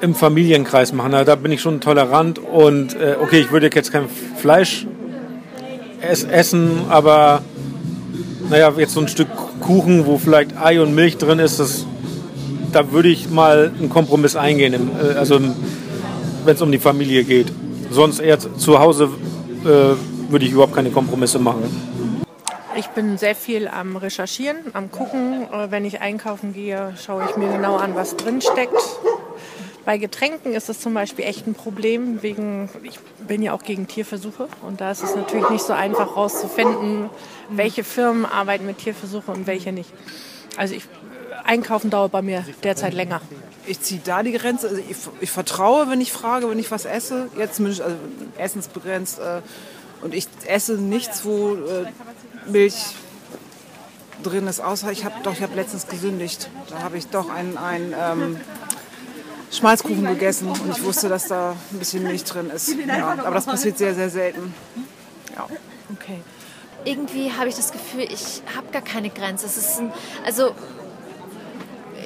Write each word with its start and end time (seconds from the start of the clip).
im 0.00 0.16
Familienkreis 0.16 0.92
machen. 0.92 1.12
Da 1.12 1.34
bin 1.36 1.52
ich 1.52 1.60
schon 1.60 1.80
tolerant 1.80 2.40
und 2.40 2.94
äh, 2.94 3.16
okay, 3.22 3.38
ich 3.40 3.52
würde 3.52 3.70
jetzt 3.72 3.92
kein 3.92 4.06
Fleisch 4.36 4.86
ess 6.00 6.24
essen, 6.24 6.82
aber 6.88 7.42
naja, 8.50 8.72
jetzt 8.76 8.94
so 8.94 9.00
ein 9.00 9.08
Stück 9.08 9.28
Kuchen, 9.60 10.06
wo 10.06 10.18
vielleicht 10.18 10.60
Ei 10.60 10.80
und 10.80 10.94
Milch 10.94 11.16
drin 11.18 11.38
ist, 11.38 11.60
das, 11.60 11.86
da 12.72 12.90
würde 12.90 13.08
ich 13.08 13.30
mal 13.30 13.72
einen 13.78 13.90
Kompromiss 13.90 14.34
eingehen, 14.34 14.74
im, 14.74 14.90
äh, 14.90 15.14
also 15.14 15.38
wenn 16.44 16.54
es 16.54 16.62
um 16.62 16.72
die 16.72 16.78
Familie 16.78 17.22
geht. 17.22 17.52
Sonst 17.90 18.18
eher 18.18 18.38
zu 18.38 18.78
Hause 18.78 19.08
äh, 19.64 19.68
würde 20.30 20.44
ich 20.44 20.52
überhaupt 20.52 20.74
keine 20.74 20.90
Kompromisse 20.90 21.38
machen. 21.38 21.62
Ich 22.78 22.86
bin 22.90 23.18
sehr 23.18 23.34
viel 23.34 23.66
am 23.66 23.96
Recherchieren, 23.96 24.58
am 24.72 24.92
Gucken. 24.92 25.52
Äh, 25.52 25.72
wenn 25.72 25.84
ich 25.84 26.00
einkaufen 26.00 26.52
gehe, 26.52 26.94
schaue 26.96 27.26
ich 27.28 27.36
mir 27.36 27.50
genau 27.50 27.74
an, 27.74 27.96
was 27.96 28.16
drin 28.16 28.40
steckt. 28.40 28.72
Bei 29.84 29.98
Getränken 29.98 30.54
ist 30.54 30.68
es 30.68 30.78
zum 30.78 30.94
Beispiel 30.94 31.24
echt 31.24 31.48
ein 31.48 31.54
Problem, 31.54 32.22
wegen, 32.22 32.68
ich 32.84 33.00
bin 33.26 33.42
ja 33.42 33.52
auch 33.52 33.64
gegen 33.64 33.88
Tierversuche 33.88 34.46
und 34.62 34.80
da 34.80 34.92
ist 34.92 35.02
es 35.02 35.16
natürlich 35.16 35.50
nicht 35.50 35.64
so 35.64 35.72
einfach 35.72 36.14
herauszufinden, 36.14 37.10
welche 37.48 37.82
Firmen 37.82 38.24
arbeiten 38.24 38.64
mit 38.64 38.78
Tierversuchen 38.78 39.34
und 39.34 39.46
welche 39.48 39.72
nicht. 39.72 39.90
Also 40.56 40.76
ich, 40.76 40.84
Einkaufen 41.42 41.90
dauert 41.90 42.12
bei 42.12 42.22
mir 42.22 42.44
derzeit 42.62 42.94
länger. 42.94 43.20
Ich 43.66 43.80
ziehe 43.80 44.00
da 44.04 44.22
die 44.22 44.32
Grenze. 44.32 44.68
Also 44.68 44.80
ich, 44.88 44.96
ich, 45.20 45.30
vertraue, 45.32 45.90
wenn 45.90 46.00
ich 46.00 46.12
frage, 46.12 46.48
wenn 46.48 46.60
ich 46.60 46.70
was 46.70 46.84
esse. 46.84 47.28
Jetzt 47.36 47.56
zumindest 47.56 47.82
also 47.82 47.96
essensbegrenzt. 48.36 49.18
Äh, 49.18 49.40
und 50.00 50.14
ich 50.14 50.28
esse 50.46 50.74
nichts, 50.74 51.24
wo 51.24 51.54
äh, 51.54 51.86
Milch 52.48 52.74
drin 54.22 54.46
ist, 54.46 54.60
außer 54.60 54.90
ich 54.90 55.04
habe 55.04 55.14
doch, 55.22 55.32
ich 55.32 55.42
habe 55.42 55.54
letztens 55.54 55.86
gesündigt. 55.86 56.50
Da 56.70 56.80
habe 56.82 56.98
ich 56.98 57.06
doch 57.06 57.30
einen, 57.30 57.56
einen 57.56 57.94
ähm, 57.96 58.40
Schmalzkuchen 59.52 60.04
gegessen 60.04 60.48
und 60.48 60.70
ich 60.70 60.82
wusste, 60.82 61.08
dass 61.08 61.28
da 61.28 61.54
ein 61.72 61.78
bisschen 61.78 62.02
Milch 62.02 62.24
drin 62.24 62.50
ist. 62.50 62.74
Ja, 62.86 63.10
aber 63.10 63.34
das 63.34 63.46
passiert 63.46 63.78
sehr, 63.78 63.94
sehr 63.94 64.10
selten. 64.10 64.54
Ja. 65.34 65.46
Okay. 65.92 66.20
Irgendwie 66.84 67.32
habe 67.32 67.48
ich 67.48 67.56
das 67.56 67.72
Gefühl, 67.72 68.02
ich 68.02 68.42
habe 68.56 68.68
gar 68.72 68.82
keine 68.82 69.10
Grenze. 69.10 69.46
Es 69.46 69.56
ist 69.56 69.78
ein, 69.78 69.92
also 70.24 70.54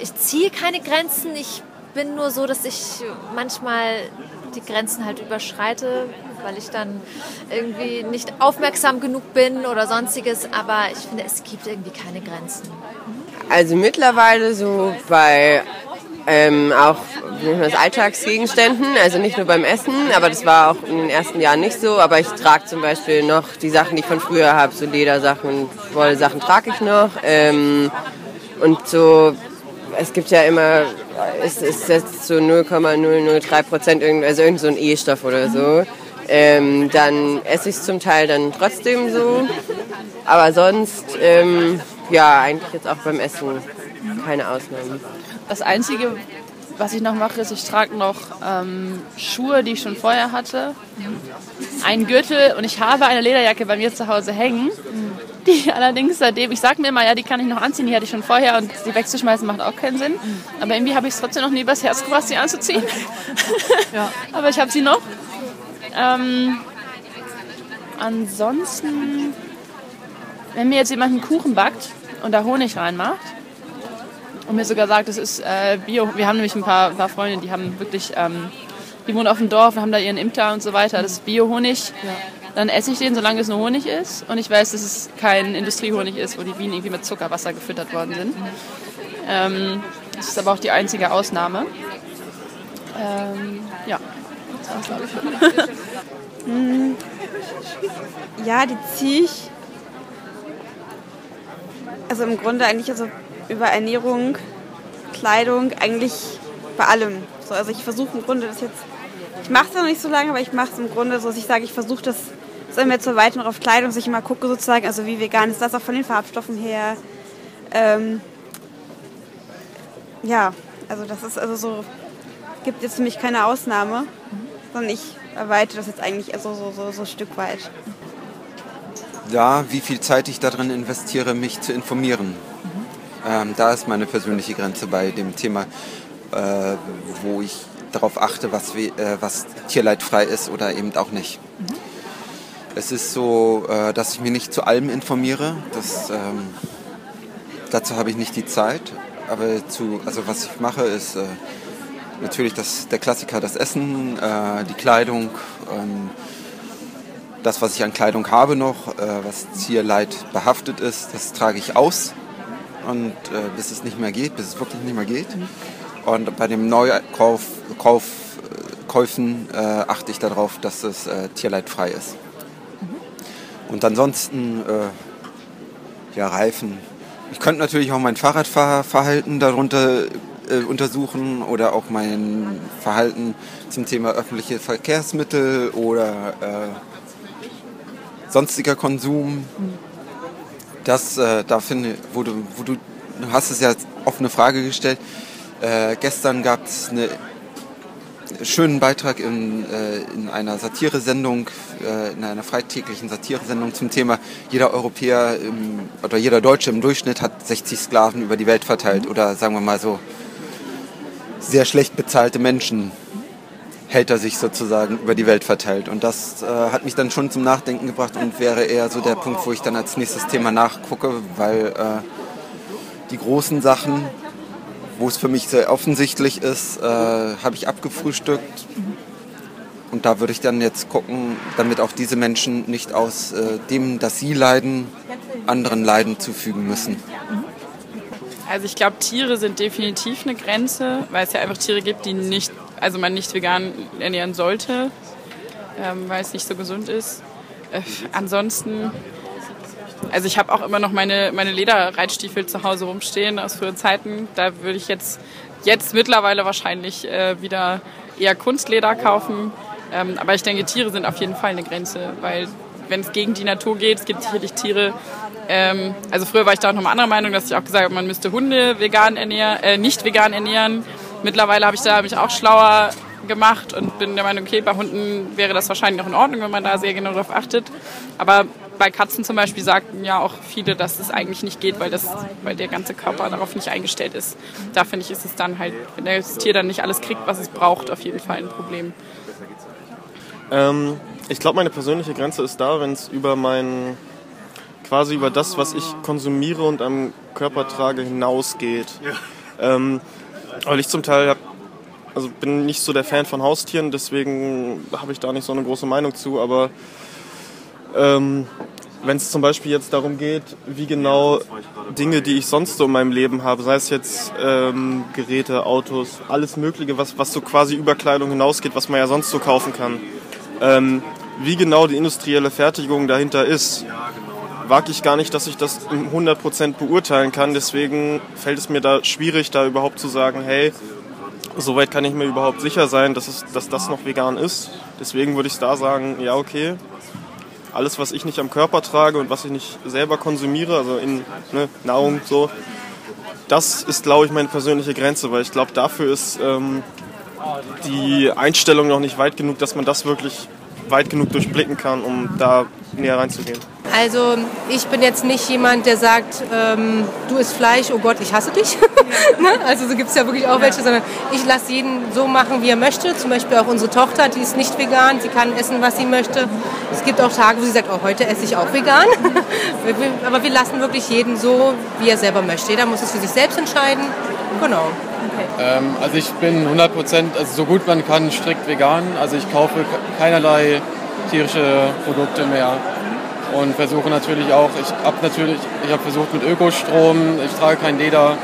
ich 0.00 0.14
ziehe 0.14 0.50
keine 0.50 0.80
Grenzen. 0.80 1.34
Ich 1.36 1.62
bin 1.94 2.14
nur 2.14 2.30
so, 2.30 2.46
dass 2.46 2.64
ich 2.64 3.04
manchmal 3.34 4.10
die 4.54 4.60
Grenzen 4.60 5.04
halt 5.04 5.20
überschreite, 5.20 6.08
weil 6.44 6.58
ich 6.58 6.70
dann 6.70 7.00
irgendwie 7.50 8.02
nicht 8.04 8.32
aufmerksam 8.38 9.00
genug 9.00 9.34
bin 9.34 9.66
oder 9.66 9.86
sonstiges. 9.86 10.48
Aber 10.52 10.86
ich 10.92 10.98
finde, 10.98 11.24
es 11.24 11.42
gibt 11.42 11.66
irgendwie 11.66 11.90
keine 11.90 12.20
Grenzen. 12.20 12.68
Also 13.48 13.76
mittlerweile 13.76 14.54
so 14.54 14.94
bei 15.08 15.62
ähm, 16.26 16.72
auch 16.72 16.96
das 17.60 17.74
Alltagsgegenständen, 17.74 18.86
also 19.02 19.18
nicht 19.18 19.36
nur 19.36 19.46
beim 19.46 19.64
Essen, 19.64 19.92
aber 20.14 20.28
das 20.28 20.46
war 20.46 20.70
auch 20.70 20.88
in 20.88 20.96
den 20.98 21.10
ersten 21.10 21.40
Jahren 21.40 21.60
nicht 21.60 21.80
so. 21.80 21.98
Aber 21.98 22.20
ich 22.20 22.28
trage 22.28 22.66
zum 22.66 22.80
Beispiel 22.80 23.22
noch 23.22 23.48
die 23.60 23.70
Sachen, 23.70 23.96
die 23.96 24.00
ich 24.00 24.06
von 24.06 24.20
früher 24.20 24.54
habe, 24.54 24.72
so 24.74 24.86
Ledersachen, 24.86 25.68
Wollsachen 25.92 26.40
trage 26.40 26.70
ich 26.70 26.80
noch. 26.80 27.10
Ähm, 27.24 27.90
und 28.60 28.86
so, 28.86 29.34
es 29.98 30.12
gibt 30.12 30.30
ja 30.30 30.42
immer, 30.42 30.82
es 31.44 31.60
ist 31.60 31.88
jetzt 31.88 32.26
so 32.26 32.40
0,003 32.40 33.62
Prozent, 33.64 34.02
also 34.02 34.42
irgend 34.42 34.60
so 34.60 34.68
ein 34.68 34.78
E-Stoff 34.78 35.24
oder 35.24 35.48
so 35.48 35.84
ähm, 36.28 36.90
dann 36.90 37.44
esse 37.44 37.68
ich 37.68 37.76
es 37.76 37.84
zum 37.84 38.00
Teil 38.00 38.26
dann 38.26 38.52
trotzdem 38.52 39.12
so. 39.12 39.46
Aber 40.24 40.52
sonst, 40.52 41.04
ähm, 41.20 41.80
ja, 42.10 42.40
eigentlich 42.40 42.72
jetzt 42.72 42.88
auch 42.88 42.96
beim 42.96 43.20
Essen 43.20 43.60
keine 44.24 44.48
Ausnahmen. 44.48 45.00
Das 45.48 45.62
Einzige, 45.62 46.16
was 46.78 46.92
ich 46.92 47.02
noch 47.02 47.14
mache, 47.14 47.40
ist, 47.40 47.52
ich 47.52 47.64
trage 47.64 47.96
noch 47.96 48.16
ähm, 48.44 49.00
Schuhe, 49.16 49.62
die 49.62 49.72
ich 49.72 49.82
schon 49.82 49.96
vorher 49.96 50.32
hatte, 50.32 50.74
einen 51.84 52.06
Gürtel 52.06 52.54
und 52.56 52.64
ich 52.64 52.80
habe 52.80 53.06
eine 53.06 53.20
Lederjacke 53.20 53.66
bei 53.66 53.76
mir 53.76 53.94
zu 53.94 54.06
Hause 54.08 54.32
hängen, 54.32 54.70
die 55.46 55.72
allerdings 55.72 56.18
seitdem, 56.18 56.52
ich 56.52 56.60
sage 56.60 56.80
mir 56.80 56.88
immer, 56.88 57.04
ja, 57.04 57.14
die 57.14 57.22
kann 57.22 57.40
ich 57.40 57.46
noch 57.46 57.60
anziehen, 57.60 57.86
die 57.86 57.94
hatte 57.94 58.04
ich 58.04 58.10
schon 58.10 58.22
vorher 58.22 58.58
und 58.58 58.70
sie 58.84 58.94
wegzuschmeißen 58.94 59.46
macht 59.46 59.60
auch 59.60 59.74
keinen 59.74 59.98
Sinn. 59.98 60.14
Aber 60.60 60.74
irgendwie 60.74 60.94
habe 60.94 61.08
ich 61.08 61.14
es 61.14 61.20
trotzdem 61.20 61.42
noch 61.42 61.50
nie 61.50 61.62
übers 61.62 61.82
Herz 61.82 62.04
gebracht, 62.04 62.28
sie 62.28 62.36
anzuziehen. 62.36 62.82
Ja. 63.92 64.10
Aber 64.32 64.48
ich 64.48 64.58
habe 64.58 64.70
sie 64.70 64.82
noch 64.82 65.00
ähm, 65.96 66.58
ansonsten, 67.98 69.34
wenn 70.54 70.68
mir 70.68 70.76
jetzt 70.76 70.90
jemand 70.90 71.12
einen 71.12 71.20
Kuchen 71.20 71.54
backt 71.54 71.90
und 72.22 72.32
da 72.32 72.44
Honig 72.44 72.76
reinmacht 72.76 73.20
und 74.48 74.56
mir 74.56 74.64
sogar 74.64 74.86
sagt, 74.86 75.08
das 75.08 75.18
ist 75.18 75.40
äh, 75.40 75.78
Bio, 75.84 76.08
wir 76.16 76.26
haben 76.26 76.36
nämlich 76.36 76.54
ein 76.54 76.62
paar, 76.62 76.90
ein 76.90 76.96
paar 76.96 77.08
Freunde, 77.08 77.44
die 77.44 77.50
haben 77.50 77.78
wirklich, 77.78 78.12
ähm, 78.16 78.50
die 79.06 79.14
wohnen 79.14 79.26
auf 79.26 79.38
dem 79.38 79.48
Dorf 79.48 79.76
und 79.76 79.82
haben 79.82 79.92
da 79.92 79.98
ihren 79.98 80.16
Imker 80.16 80.52
und 80.52 80.62
so 80.62 80.72
weiter, 80.72 81.02
das 81.02 81.12
ist 81.12 81.24
Bio-Honig. 81.24 81.92
Ja. 82.02 82.10
Dann 82.54 82.68
esse 82.68 82.90
ich 82.92 82.98
den, 82.98 83.14
solange 83.14 83.40
es 83.40 83.48
nur 83.48 83.58
Honig 83.58 83.86
ist. 83.86 84.28
Und 84.28 84.36
ich 84.36 84.50
weiß, 84.50 84.72
dass 84.72 84.82
es 84.82 85.08
kein 85.18 85.54
Industriehonig 85.54 86.18
ist, 86.18 86.38
wo 86.38 86.42
die 86.42 86.52
Bienen 86.52 86.74
irgendwie 86.74 86.90
mit 86.90 87.04
Zuckerwasser 87.04 87.54
gefüttert 87.54 87.94
worden 87.94 88.14
sind. 88.14 88.36
Ähm, 89.26 89.82
das 90.16 90.28
ist 90.28 90.38
aber 90.38 90.52
auch 90.52 90.58
die 90.58 90.70
einzige 90.70 91.12
Ausnahme. 91.12 91.64
Ähm, 93.00 93.60
ja. 93.86 93.98
Hm. 96.44 96.96
ja, 98.44 98.66
die 98.66 98.76
ziehe 98.96 99.24
ich. 99.24 99.50
Also 102.08 102.24
im 102.24 102.36
Grunde 102.36 102.66
eigentlich 102.66 102.90
also 102.90 103.08
über 103.48 103.66
Ernährung, 103.66 104.36
Kleidung, 105.12 105.72
eigentlich 105.80 106.12
bei 106.76 106.84
allem. 106.84 107.22
So, 107.48 107.54
also 107.54 107.70
ich 107.70 107.82
versuche 107.82 108.18
im 108.18 108.24
Grunde 108.24 108.46
das 108.46 108.60
jetzt, 108.60 108.82
ich 109.42 109.50
mache 109.50 109.66
es 109.68 109.74
noch 109.74 109.84
nicht 109.84 110.00
so 110.00 110.08
lange, 110.08 110.30
aber 110.30 110.40
ich 110.40 110.52
mache 110.52 110.70
es 110.72 110.78
im 110.78 110.90
Grunde 110.90 111.20
so, 111.20 111.28
dass 111.28 111.36
ich 111.36 111.46
sage, 111.46 111.64
ich 111.64 111.72
versuche 111.72 112.02
das 112.02 112.16
so 112.74 112.80
immer 112.80 112.98
zu 112.98 113.16
weiter 113.16 113.38
noch 113.38 113.46
auf 113.46 113.60
Kleidung, 113.60 113.90
dass 113.90 113.96
ich 113.96 114.06
immer 114.06 114.22
gucke 114.22 114.48
sozusagen, 114.48 114.86
also 114.86 115.06
wie 115.06 115.20
vegan 115.20 115.50
ist 115.50 115.60
das 115.60 115.74
auch 115.74 115.80
von 115.80 115.94
den 115.94 116.04
Farbstoffen 116.04 116.56
her. 116.56 116.96
Ähm, 117.70 118.20
ja, 120.22 120.52
also 120.88 121.04
das 121.04 121.22
ist 121.22 121.38
also 121.38 121.56
so, 121.56 121.84
gibt 122.64 122.82
jetzt 122.82 122.96
für 122.96 123.02
mich 123.02 123.18
keine 123.18 123.46
Ausnahme 123.46 124.04
sondern 124.72 124.90
ich 124.90 125.00
erweitere 125.36 125.78
das 125.78 125.86
jetzt 125.86 126.00
eigentlich 126.00 126.34
so, 126.40 126.54
so, 126.54 126.72
so, 126.72 126.90
so 126.92 127.02
ein 127.02 127.06
Stück 127.06 127.36
weit. 127.36 127.70
Ja, 129.30 129.64
wie 129.70 129.80
viel 129.80 130.00
Zeit 130.00 130.28
ich 130.28 130.40
darin 130.40 130.70
investiere, 130.70 131.34
mich 131.34 131.60
zu 131.60 131.72
informieren. 131.72 132.28
Mhm. 132.28 132.86
Ähm, 133.26 133.54
da 133.56 133.72
ist 133.72 133.88
meine 133.88 134.06
persönliche 134.06 134.54
Grenze 134.54 134.86
bei 134.86 135.10
dem 135.10 135.36
Thema, 135.36 135.66
äh, 136.32 136.76
wo 137.22 137.40
ich 137.40 137.56
darauf 137.92 138.20
achte, 138.20 138.52
was, 138.52 138.74
äh, 138.74 138.90
was 139.20 139.46
tierleidfrei 139.68 140.24
ist 140.24 140.50
oder 140.50 140.74
eben 140.74 140.94
auch 140.96 141.12
nicht. 141.12 141.38
Mhm. 141.58 141.66
Es 142.74 142.90
ist 142.90 143.12
so, 143.12 143.66
äh, 143.68 143.92
dass 143.92 144.14
ich 144.14 144.20
mich 144.20 144.32
nicht 144.32 144.52
zu 144.52 144.64
allem 144.64 144.88
informiere. 144.88 145.56
Das, 145.72 146.10
ähm, 146.10 146.48
dazu 147.70 147.96
habe 147.96 148.10
ich 148.10 148.16
nicht 148.16 148.34
die 148.34 148.46
Zeit. 148.46 148.80
Aber 149.28 149.66
zu, 149.68 150.00
also 150.04 150.26
was 150.26 150.44
ich 150.44 150.60
mache, 150.60 150.82
ist 150.82 151.16
äh, 151.16 151.24
natürlich 152.22 152.54
das, 152.54 152.88
der 152.88 152.98
Klassiker, 152.98 153.40
das 153.40 153.56
Essen, 153.56 154.18
äh, 154.18 154.64
die 154.64 154.74
Kleidung, 154.74 155.30
ähm, 155.70 156.10
das, 157.42 157.60
was 157.60 157.74
ich 157.74 157.84
an 157.84 157.92
Kleidung 157.92 158.30
habe 158.30 158.56
noch, 158.56 158.96
äh, 158.98 159.24
was 159.24 159.52
Zierleid 159.52 160.16
behaftet 160.32 160.80
ist, 160.80 161.10
das 161.12 161.32
trage 161.32 161.58
ich 161.58 161.76
aus 161.76 162.14
und 162.88 163.10
äh, 163.10 163.50
bis 163.56 163.70
es 163.70 163.84
nicht 163.84 163.98
mehr 163.98 164.12
geht, 164.12 164.36
bis 164.36 164.46
es 164.48 164.58
wirklich 164.58 164.80
nicht 164.82 164.94
mehr 164.94 165.04
geht. 165.04 165.28
Und 166.06 166.36
bei 166.36 166.48
dem 166.48 166.68
Neukauf 166.68 167.42
Kauf, 167.78 168.04
Käufen 168.88 169.48
äh, 169.52 169.56
achte 169.56 170.10
ich 170.10 170.18
darauf, 170.18 170.58
dass 170.58 170.84
es 170.84 171.06
äh, 171.06 171.28
tierleidfrei 171.28 171.90
ist. 171.90 172.16
Und 173.68 173.84
ansonsten, 173.84 174.60
äh, 174.60 176.18
ja, 176.18 176.28
Reifen. 176.28 176.78
Ich 177.32 177.38
könnte 177.38 177.60
natürlich 177.60 177.90
auch 177.92 177.98
mein 177.98 178.16
Fahrradfahrverhalten 178.16 179.40
darunter 179.40 180.04
äh, 180.48 180.64
untersuchen 180.64 181.42
oder 181.42 181.74
auch 181.74 181.84
mein 181.90 182.60
Verhalten 182.80 183.34
zum 183.68 183.86
Thema 183.86 184.12
öffentliche 184.12 184.58
Verkehrsmittel 184.58 185.70
oder 185.70 186.34
äh, 186.40 188.30
sonstiger 188.30 188.76
Konsum. 188.76 189.44
Das, 190.84 191.16
äh, 191.18 191.44
da 191.44 191.60
finde, 191.60 191.94
wo 192.12 192.22
du, 192.22 192.44
wo 192.56 192.62
du, 192.62 192.74
du 192.74 193.32
hast 193.32 193.50
es 193.50 193.60
ja 193.60 193.72
offene 194.04 194.28
Frage 194.28 194.64
gestellt. 194.64 194.98
Äh, 195.60 195.96
gestern 196.00 196.42
gab 196.42 196.66
es 196.66 196.88
einen 196.88 197.08
schönen 198.42 198.80
Beitrag 198.80 199.20
in, 199.20 199.64
äh, 199.70 199.98
in 200.14 200.28
einer 200.28 200.58
Satiresendung, 200.58 201.48
äh, 201.84 202.12
in 202.12 202.24
einer 202.24 202.42
freitäglichen 202.42 203.08
Satiresendung 203.08 203.74
zum 203.74 203.90
Thema, 203.90 204.18
jeder 204.50 204.72
Europäer 204.72 205.36
im, 205.40 205.80
oder 206.02 206.16
jeder 206.16 206.40
Deutsche 206.40 206.70
im 206.70 206.80
Durchschnitt 206.80 207.22
hat 207.22 207.46
60 207.46 207.78
Sklaven 207.78 208.22
über 208.22 208.36
die 208.36 208.46
Welt 208.46 208.64
verteilt 208.64 209.06
oder 209.08 209.34
sagen 209.36 209.54
wir 209.54 209.60
mal 209.60 209.78
so 209.78 209.98
sehr 211.42 211.64
schlecht 211.64 211.96
bezahlte 211.96 212.38
Menschen 212.38 212.92
hält 213.92 214.08
er 214.08 214.16
sich 214.16 214.38
sozusagen 214.38 214.98
über 214.98 215.14
die 215.14 215.26
Welt 215.26 215.44
verteilt. 215.44 215.88
Und 215.88 216.02
das 216.02 216.42
äh, 216.42 216.46
hat 216.46 216.84
mich 216.84 216.94
dann 216.94 217.10
schon 217.10 217.30
zum 217.30 217.42
Nachdenken 217.42 217.86
gebracht 217.86 218.16
und 218.16 218.40
wäre 218.40 218.64
eher 218.64 218.88
so 218.88 219.00
der 219.00 219.16
Punkt, 219.16 219.46
wo 219.46 219.52
ich 219.52 219.60
dann 219.60 219.76
als 219.76 219.98
nächstes 219.98 220.26
Thema 220.28 220.50
nachgucke, 220.50 221.12
weil 221.36 221.66
äh, 221.76 223.10
die 223.10 223.18
großen 223.18 223.60
Sachen, 223.60 224.02
wo 224.98 225.08
es 225.08 225.18
für 225.18 225.28
mich 225.28 225.46
sehr 225.46 225.70
offensichtlich 225.70 226.42
ist, 226.42 226.80
äh, 226.80 226.82
habe 226.82 227.54
ich 227.54 227.68
abgefrühstückt. 227.68 228.66
Und 229.90 230.06
da 230.06 230.20
würde 230.20 230.32
ich 230.32 230.40
dann 230.40 230.62
jetzt 230.62 230.88
gucken, 230.88 231.36
damit 231.58 231.78
auch 231.78 231.92
diese 231.92 232.16
Menschen 232.16 232.64
nicht 232.70 232.94
aus 232.94 233.32
äh, 233.32 233.58
dem, 233.68 233.98
dass 233.98 234.18
sie 234.18 234.32
leiden, 234.32 234.86
anderen 235.46 235.84
Leiden 235.84 236.18
zufügen 236.18 236.66
müssen. 236.66 236.96
Also 238.52 238.66
ich 238.66 238.74
glaube, 238.74 238.98
Tiere 238.98 239.38
sind 239.38 239.58
definitiv 239.60 240.26
eine 240.26 240.34
Grenze, 240.34 241.04
weil 241.10 241.24
es 241.24 241.32
ja 241.32 241.40
einfach 241.40 241.56
Tiere 241.56 241.80
gibt, 241.80 242.04
die 242.04 242.12
nicht, 242.12 242.52
also 242.82 242.98
man 242.98 243.14
nicht 243.14 243.32
vegan 243.32 243.72
ernähren 243.98 244.34
sollte, 244.34 244.90
ähm, 245.82 246.10
weil 246.10 246.20
es 246.20 246.34
nicht 246.34 246.46
so 246.46 246.54
gesund 246.54 246.90
ist. 246.90 247.22
Äh, 247.72 247.80
ansonsten, 248.12 248.90
also 250.10 250.26
ich 250.26 250.36
habe 250.36 250.52
auch 250.52 250.60
immer 250.60 250.80
noch 250.80 250.92
meine, 250.92 251.32
meine 251.32 251.50
Lederreitstiefel 251.50 252.44
zu 252.44 252.62
Hause 252.62 252.84
rumstehen 252.84 253.38
aus 253.38 253.56
früheren 253.56 253.78
Zeiten. 253.78 254.28
Da 254.34 254.54
würde 254.60 254.76
ich 254.76 254.86
jetzt, 254.86 255.18
jetzt 255.64 255.94
mittlerweile 255.94 256.44
wahrscheinlich 256.44 257.08
äh, 257.08 257.40
wieder 257.40 257.80
eher 258.18 258.34
Kunstleder 258.34 258.94
kaufen. 258.96 259.50
Ähm, 259.94 260.18
aber 260.18 260.34
ich 260.34 260.42
denke, 260.42 260.66
Tiere 260.66 260.90
sind 260.90 261.06
auf 261.06 261.16
jeden 261.16 261.36
Fall 261.36 261.52
eine 261.52 261.62
Grenze, 261.62 262.12
weil 262.20 262.48
wenn 262.90 263.00
es 263.00 263.12
gegen 263.12 263.32
die 263.32 263.44
Natur 263.44 263.78
geht, 263.78 264.00
es 264.00 264.04
gibt 264.04 264.22
sicherlich 264.22 264.52
Tiere, 264.52 264.92
ähm, 265.54 265.94
also 266.10 266.24
früher 266.24 266.46
war 266.46 266.54
ich 266.54 266.60
da 266.60 266.70
auch 266.70 266.72
noch 266.72 266.80
mal 266.80 266.92
anderer 266.92 267.06
Meinung, 267.06 267.30
dass 267.30 267.44
ich 267.44 267.54
auch 267.54 267.62
gesagt 267.62 267.84
habe, 267.84 267.92
man 267.92 268.06
müsste 268.06 268.32
Hunde 268.32 268.80
vegan 268.80 269.18
ernähren, 269.18 269.62
äh, 269.62 269.76
nicht 269.76 270.02
vegan 270.02 270.32
ernähren. 270.32 270.82
Mittlerweile 271.22 271.66
habe 271.66 271.76
ich 271.76 271.82
da 271.82 272.00
mich 272.00 272.16
auch 272.16 272.30
schlauer 272.30 272.88
gemacht 273.28 273.74
und 273.74 273.98
bin 273.98 274.14
der 274.14 274.24
Meinung, 274.24 274.44
okay, 274.44 274.62
bei 274.62 274.74
Hunden 274.74 275.36
wäre 275.36 275.52
das 275.52 275.68
wahrscheinlich 275.68 276.00
auch 276.00 276.06
in 276.06 276.14
Ordnung, 276.14 276.40
wenn 276.40 276.50
man 276.50 276.64
da 276.64 276.78
sehr 276.78 276.94
genau 276.94 277.10
darauf 277.10 277.30
achtet. 277.30 277.70
Aber 278.16 278.46
bei 278.78 278.90
Katzen 278.90 279.24
zum 279.24 279.36
Beispiel 279.36 279.62
sagten 279.62 280.04
ja 280.04 280.20
auch 280.20 280.32
viele, 280.40 280.74
dass 280.74 280.98
es 280.98 281.10
eigentlich 281.10 281.42
nicht 281.42 281.60
geht, 281.60 281.78
weil, 281.78 281.90
das, 281.90 282.08
weil 282.42 282.56
der 282.56 282.68
ganze 282.68 282.94
Körper 282.94 283.28
darauf 283.28 283.54
nicht 283.54 283.68
eingestellt 283.68 284.14
ist. 284.14 284.38
Da 284.72 284.84
finde 284.84 285.04
ich, 285.04 285.10
ist 285.10 285.26
es 285.26 285.34
dann 285.34 285.58
halt, 285.58 285.74
wenn 285.96 286.06
das 286.06 286.38
Tier 286.38 286.54
dann 286.54 286.66
nicht 286.66 286.82
alles 286.82 287.02
kriegt, 287.02 287.26
was 287.26 287.38
es 287.38 287.50
braucht, 287.50 287.90
auf 287.90 288.00
jeden 288.00 288.20
Fall 288.20 288.38
ein 288.38 288.48
Problem. 288.48 288.94
Ähm, 290.50 290.98
ich 291.28 291.40
glaube, 291.40 291.56
meine 291.56 291.70
persönliche 291.70 292.14
Grenze 292.14 292.42
ist 292.42 292.58
da, 292.58 292.80
wenn 292.80 292.92
es 292.92 293.08
über 293.08 293.36
mein 293.36 293.98
quasi 294.92 295.14
über 295.14 295.30
das, 295.30 295.56
was 295.56 295.72
ich 295.72 295.84
konsumiere 296.02 296.64
und 296.64 296.82
am 296.82 297.14
Körper 297.32 297.66
trage, 297.66 298.02
hinausgeht. 298.02 298.88
Ähm, 299.58 300.02
weil 300.66 300.80
ich 300.80 300.88
zum 300.88 301.02
Teil 301.02 301.30
hab, 301.30 301.38
also 302.14 302.28
bin 302.28 302.66
nicht 302.66 302.82
so 302.82 302.92
der 302.92 303.02
Fan 303.02 303.24
von 303.24 303.42
Haustieren, 303.42 303.90
deswegen 303.90 304.86
habe 304.94 305.12
ich 305.12 305.18
da 305.18 305.32
nicht 305.32 305.44
so 305.44 305.54
eine 305.54 305.62
große 305.62 305.86
Meinung 305.86 306.14
zu, 306.14 306.38
aber 306.38 306.68
ähm, 307.96 308.46
wenn 309.02 309.16
es 309.16 309.30
zum 309.30 309.40
Beispiel 309.40 309.72
jetzt 309.72 309.94
darum 309.94 310.18
geht, 310.18 310.42
wie 310.66 310.84
genau 310.84 311.40
Dinge, 311.96 312.20
die 312.20 312.36
ich 312.36 312.44
sonst 312.44 312.76
so 312.76 312.84
in 312.84 312.92
meinem 312.92 313.12
Leben 313.12 313.44
habe, 313.44 313.62
sei 313.62 313.76
es 313.76 313.88
jetzt 313.88 314.30
ähm, 314.44 315.04
Geräte, 315.14 315.64
Autos, 315.64 316.20
alles 316.28 316.58
Mögliche, 316.58 316.98
was, 316.98 317.16
was 317.16 317.32
so 317.32 317.40
quasi 317.40 317.76
über 317.76 317.94
Kleidung 317.94 318.28
hinausgeht, 318.28 318.74
was 318.74 318.90
man 318.90 318.98
ja 318.98 319.06
sonst 319.06 319.30
so 319.30 319.38
kaufen 319.38 319.72
kann, 319.72 320.00
ähm, 320.60 321.02
wie 321.42 321.56
genau 321.56 321.86
die 321.86 321.96
industrielle 321.96 322.50
Fertigung 322.50 323.08
dahinter 323.08 323.46
ist, 323.46 323.86
wage 324.72 324.90
ich 324.90 325.02
gar 325.02 325.16
nicht, 325.16 325.34
dass 325.34 325.46
ich 325.48 325.58
das 325.58 325.86
100% 325.90 326.72
beurteilen 326.78 327.30
kann. 327.30 327.52
Deswegen 327.52 328.22
fällt 328.36 328.56
es 328.56 328.70
mir 328.70 328.80
da 328.80 329.04
schwierig, 329.04 329.50
da 329.50 329.66
überhaupt 329.66 329.98
zu 329.98 330.08
sagen, 330.08 330.40
hey, 330.42 330.72
soweit 331.58 331.90
kann 331.90 332.06
ich 332.06 332.14
mir 332.14 332.24
überhaupt 332.24 332.62
sicher 332.62 332.88
sein, 332.88 333.12
dass, 333.12 333.28
es, 333.28 333.44
dass 333.52 333.68
das 333.68 333.90
noch 333.90 334.06
vegan 334.06 334.38
ist. 334.38 334.70
Deswegen 334.98 335.36
würde 335.36 335.48
ich 335.48 335.58
da 335.58 335.76
sagen, 335.76 336.16
ja, 336.20 336.36
okay, 336.36 336.76
alles, 337.74 337.98
was 337.98 338.12
ich 338.12 338.24
nicht 338.24 338.38
am 338.38 338.48
Körper 338.48 338.80
trage 338.80 339.18
und 339.18 339.28
was 339.28 339.44
ich 339.44 339.50
nicht 339.50 339.78
selber 339.84 340.16
konsumiere, 340.16 340.78
also 340.78 340.96
in 340.96 341.18
ne, 341.52 341.68
Nahrung 341.84 342.22
so, 342.24 342.48
das 343.48 343.82
ist, 343.82 344.04
glaube 344.04 344.24
ich, 344.24 344.32
meine 344.32 344.48
persönliche 344.48 344.94
Grenze, 344.94 345.30
weil 345.30 345.42
ich 345.42 345.52
glaube, 345.52 345.72
dafür 345.72 346.10
ist 346.10 346.40
ähm, 346.42 346.82
die 347.84 348.30
Einstellung 348.34 348.88
noch 348.88 349.00
nicht 349.00 349.18
weit 349.18 349.36
genug, 349.36 349.58
dass 349.58 349.74
man 349.74 349.84
das 349.84 350.06
wirklich 350.06 350.48
weit 350.88 351.10
genug 351.10 351.30
durchblicken 351.30 351.76
kann, 351.76 352.00
um 352.00 352.30
da 352.38 352.64
näher 352.96 353.18
reinzugehen. 353.18 353.58
Also 353.94 354.36
ich 354.70 354.86
bin 354.86 355.02
jetzt 355.02 355.22
nicht 355.22 355.48
jemand, 355.50 355.84
der 355.84 355.98
sagt, 355.98 356.42
ähm, 356.52 357.04
du 357.28 357.36
isst 357.36 357.54
Fleisch, 357.54 357.90
oh 357.92 357.98
Gott, 357.98 358.16
ich 358.20 358.32
hasse 358.32 358.50
dich. 358.50 358.78
ne? 359.38 359.48
Also 359.66 359.86
so 359.86 359.94
gibt 359.94 360.08
es 360.08 360.14
ja 360.14 360.24
wirklich 360.24 360.46
auch 360.48 360.62
welche, 360.62 360.82
sondern 360.82 361.02
ich 361.32 361.44
lasse 361.44 361.72
jeden 361.72 362.10
so 362.14 362.26
machen, 362.26 362.62
wie 362.62 362.70
er 362.70 362.76
möchte. 362.76 363.14
Zum 363.16 363.28
Beispiel 363.28 363.58
auch 363.58 363.66
unsere 363.66 363.90
Tochter, 363.90 364.30
die 364.30 364.40
ist 364.40 364.56
nicht 364.56 364.78
vegan, 364.78 365.20
sie 365.20 365.28
kann 365.28 365.54
essen, 365.56 365.82
was 365.82 365.98
sie 365.98 366.06
möchte. 366.06 366.48
Es 366.90 367.04
gibt 367.04 367.20
auch 367.20 367.30
Tage, 367.30 367.60
wo 367.60 367.64
sie 367.64 367.70
sagt, 367.70 367.88
oh, 367.92 368.00
heute 368.02 368.26
esse 368.26 368.44
ich 368.44 368.56
auch 368.56 368.72
vegan. 368.72 369.06
Aber 370.26 370.42
wir 370.42 370.50
lassen 370.50 370.80
wirklich 370.80 371.10
jeden 371.10 371.36
so, 371.36 371.74
wie 372.00 372.08
er 372.08 372.16
selber 372.16 372.40
möchte. 372.40 372.70
Jeder 372.70 372.86
muss 372.86 373.02
es 373.02 373.12
für 373.12 373.18
sich 373.18 373.30
selbst 373.30 373.58
entscheiden. 373.58 374.04
Genau. 374.62 374.86
Ähm, 375.60 375.96
also 376.00 376.16
ich 376.16 376.30
bin 376.32 376.62
100 376.62 376.94
Prozent, 376.94 377.36
also 377.36 377.52
so 377.54 377.64
gut 377.66 377.86
man 377.86 378.06
kann, 378.06 378.30
strikt 378.30 378.66
vegan. 378.66 379.02
Also 379.20 379.36
ich 379.36 379.52
kaufe 379.52 379.84
keinerlei 380.18 380.80
tierische 381.30 381.88
Produkte 382.06 382.46
mehr 382.46 382.76
und 383.52 383.74
versuche 383.74 384.08
natürlich 384.08 384.52
auch, 384.52 384.70
ich 384.80 384.88
habe 385.04 385.16
natürlich, 385.22 385.58
ich 385.84 385.92
habe 385.92 386.02
versucht 386.02 386.32
mit 386.34 386.42
Ökostrom, 386.42 387.38
ich 387.44 387.52
trage 387.58 387.76
kein 387.76 387.98
Leder, 387.98 388.36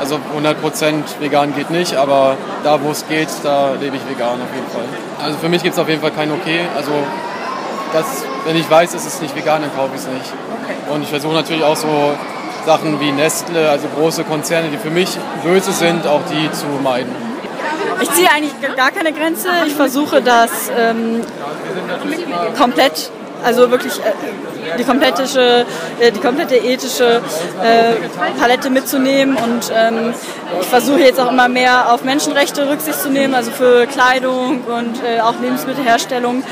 also 0.00 0.18
100% 0.36 1.20
vegan 1.20 1.54
geht 1.54 1.70
nicht, 1.70 1.96
aber 1.96 2.36
da 2.64 2.82
wo 2.82 2.90
es 2.90 3.06
geht, 3.08 3.28
da 3.42 3.72
lebe 3.80 3.96
ich 3.96 4.08
vegan 4.08 4.40
auf 4.40 4.54
jeden 4.54 4.68
Fall. 4.70 4.84
Also 5.22 5.38
für 5.38 5.48
mich 5.48 5.62
gibt 5.62 5.74
es 5.74 5.80
auf 5.80 5.88
jeden 5.88 6.00
Fall 6.00 6.10
kein 6.10 6.30
Okay, 6.32 6.60
also 6.76 6.92
das, 7.92 8.24
wenn 8.46 8.56
ich 8.56 8.68
weiß, 8.68 8.94
es 8.94 9.06
ist 9.06 9.22
nicht 9.22 9.36
vegan, 9.36 9.62
dann 9.62 9.74
kaufe 9.76 9.90
ich 9.94 10.00
es 10.00 10.08
nicht. 10.08 10.32
Und 10.90 11.02
ich 11.02 11.08
versuche 11.08 11.34
natürlich 11.34 11.62
auch 11.62 11.76
so 11.76 12.14
Sachen 12.66 13.00
wie 13.00 13.12
Nestle, 13.12 13.68
also 13.70 13.88
große 13.88 14.24
Konzerne, 14.24 14.68
die 14.68 14.78
für 14.78 14.90
mich 14.90 15.18
böse 15.44 15.72
sind, 15.72 16.06
auch 16.06 16.22
die 16.30 16.50
zu 16.52 16.66
meiden. 16.82 17.14
Ich 18.00 18.10
ziehe 18.10 18.28
eigentlich 18.30 18.54
gar 18.76 18.90
keine 18.90 19.12
Grenze. 19.12 19.48
Ich 19.66 19.74
versuche 19.74 20.22
das 20.22 20.70
ähm, 20.76 21.20
komplett, 22.58 23.10
also 23.44 23.70
wirklich 23.70 23.98
äh, 23.98 24.76
die 24.78 24.84
komplette, 24.84 25.22
äh, 26.00 26.12
die 26.12 26.20
komplette 26.20 26.56
ethische 26.56 27.20
äh, 27.62 27.94
Palette 28.38 28.70
mitzunehmen 28.70 29.36
und 29.36 29.72
ähm, 29.74 30.14
ich 30.60 30.66
versuche 30.66 31.00
jetzt 31.00 31.20
auch 31.20 31.30
immer 31.30 31.48
mehr 31.48 31.92
auf 31.92 32.04
Menschenrechte 32.04 32.68
Rücksicht 32.68 33.00
zu 33.00 33.10
nehmen, 33.10 33.34
also 33.34 33.50
für 33.50 33.86
Kleidung 33.86 34.62
und 34.62 35.02
äh, 35.02 35.20
auch 35.20 35.34
Lebensmittelherstellung. 35.40 36.42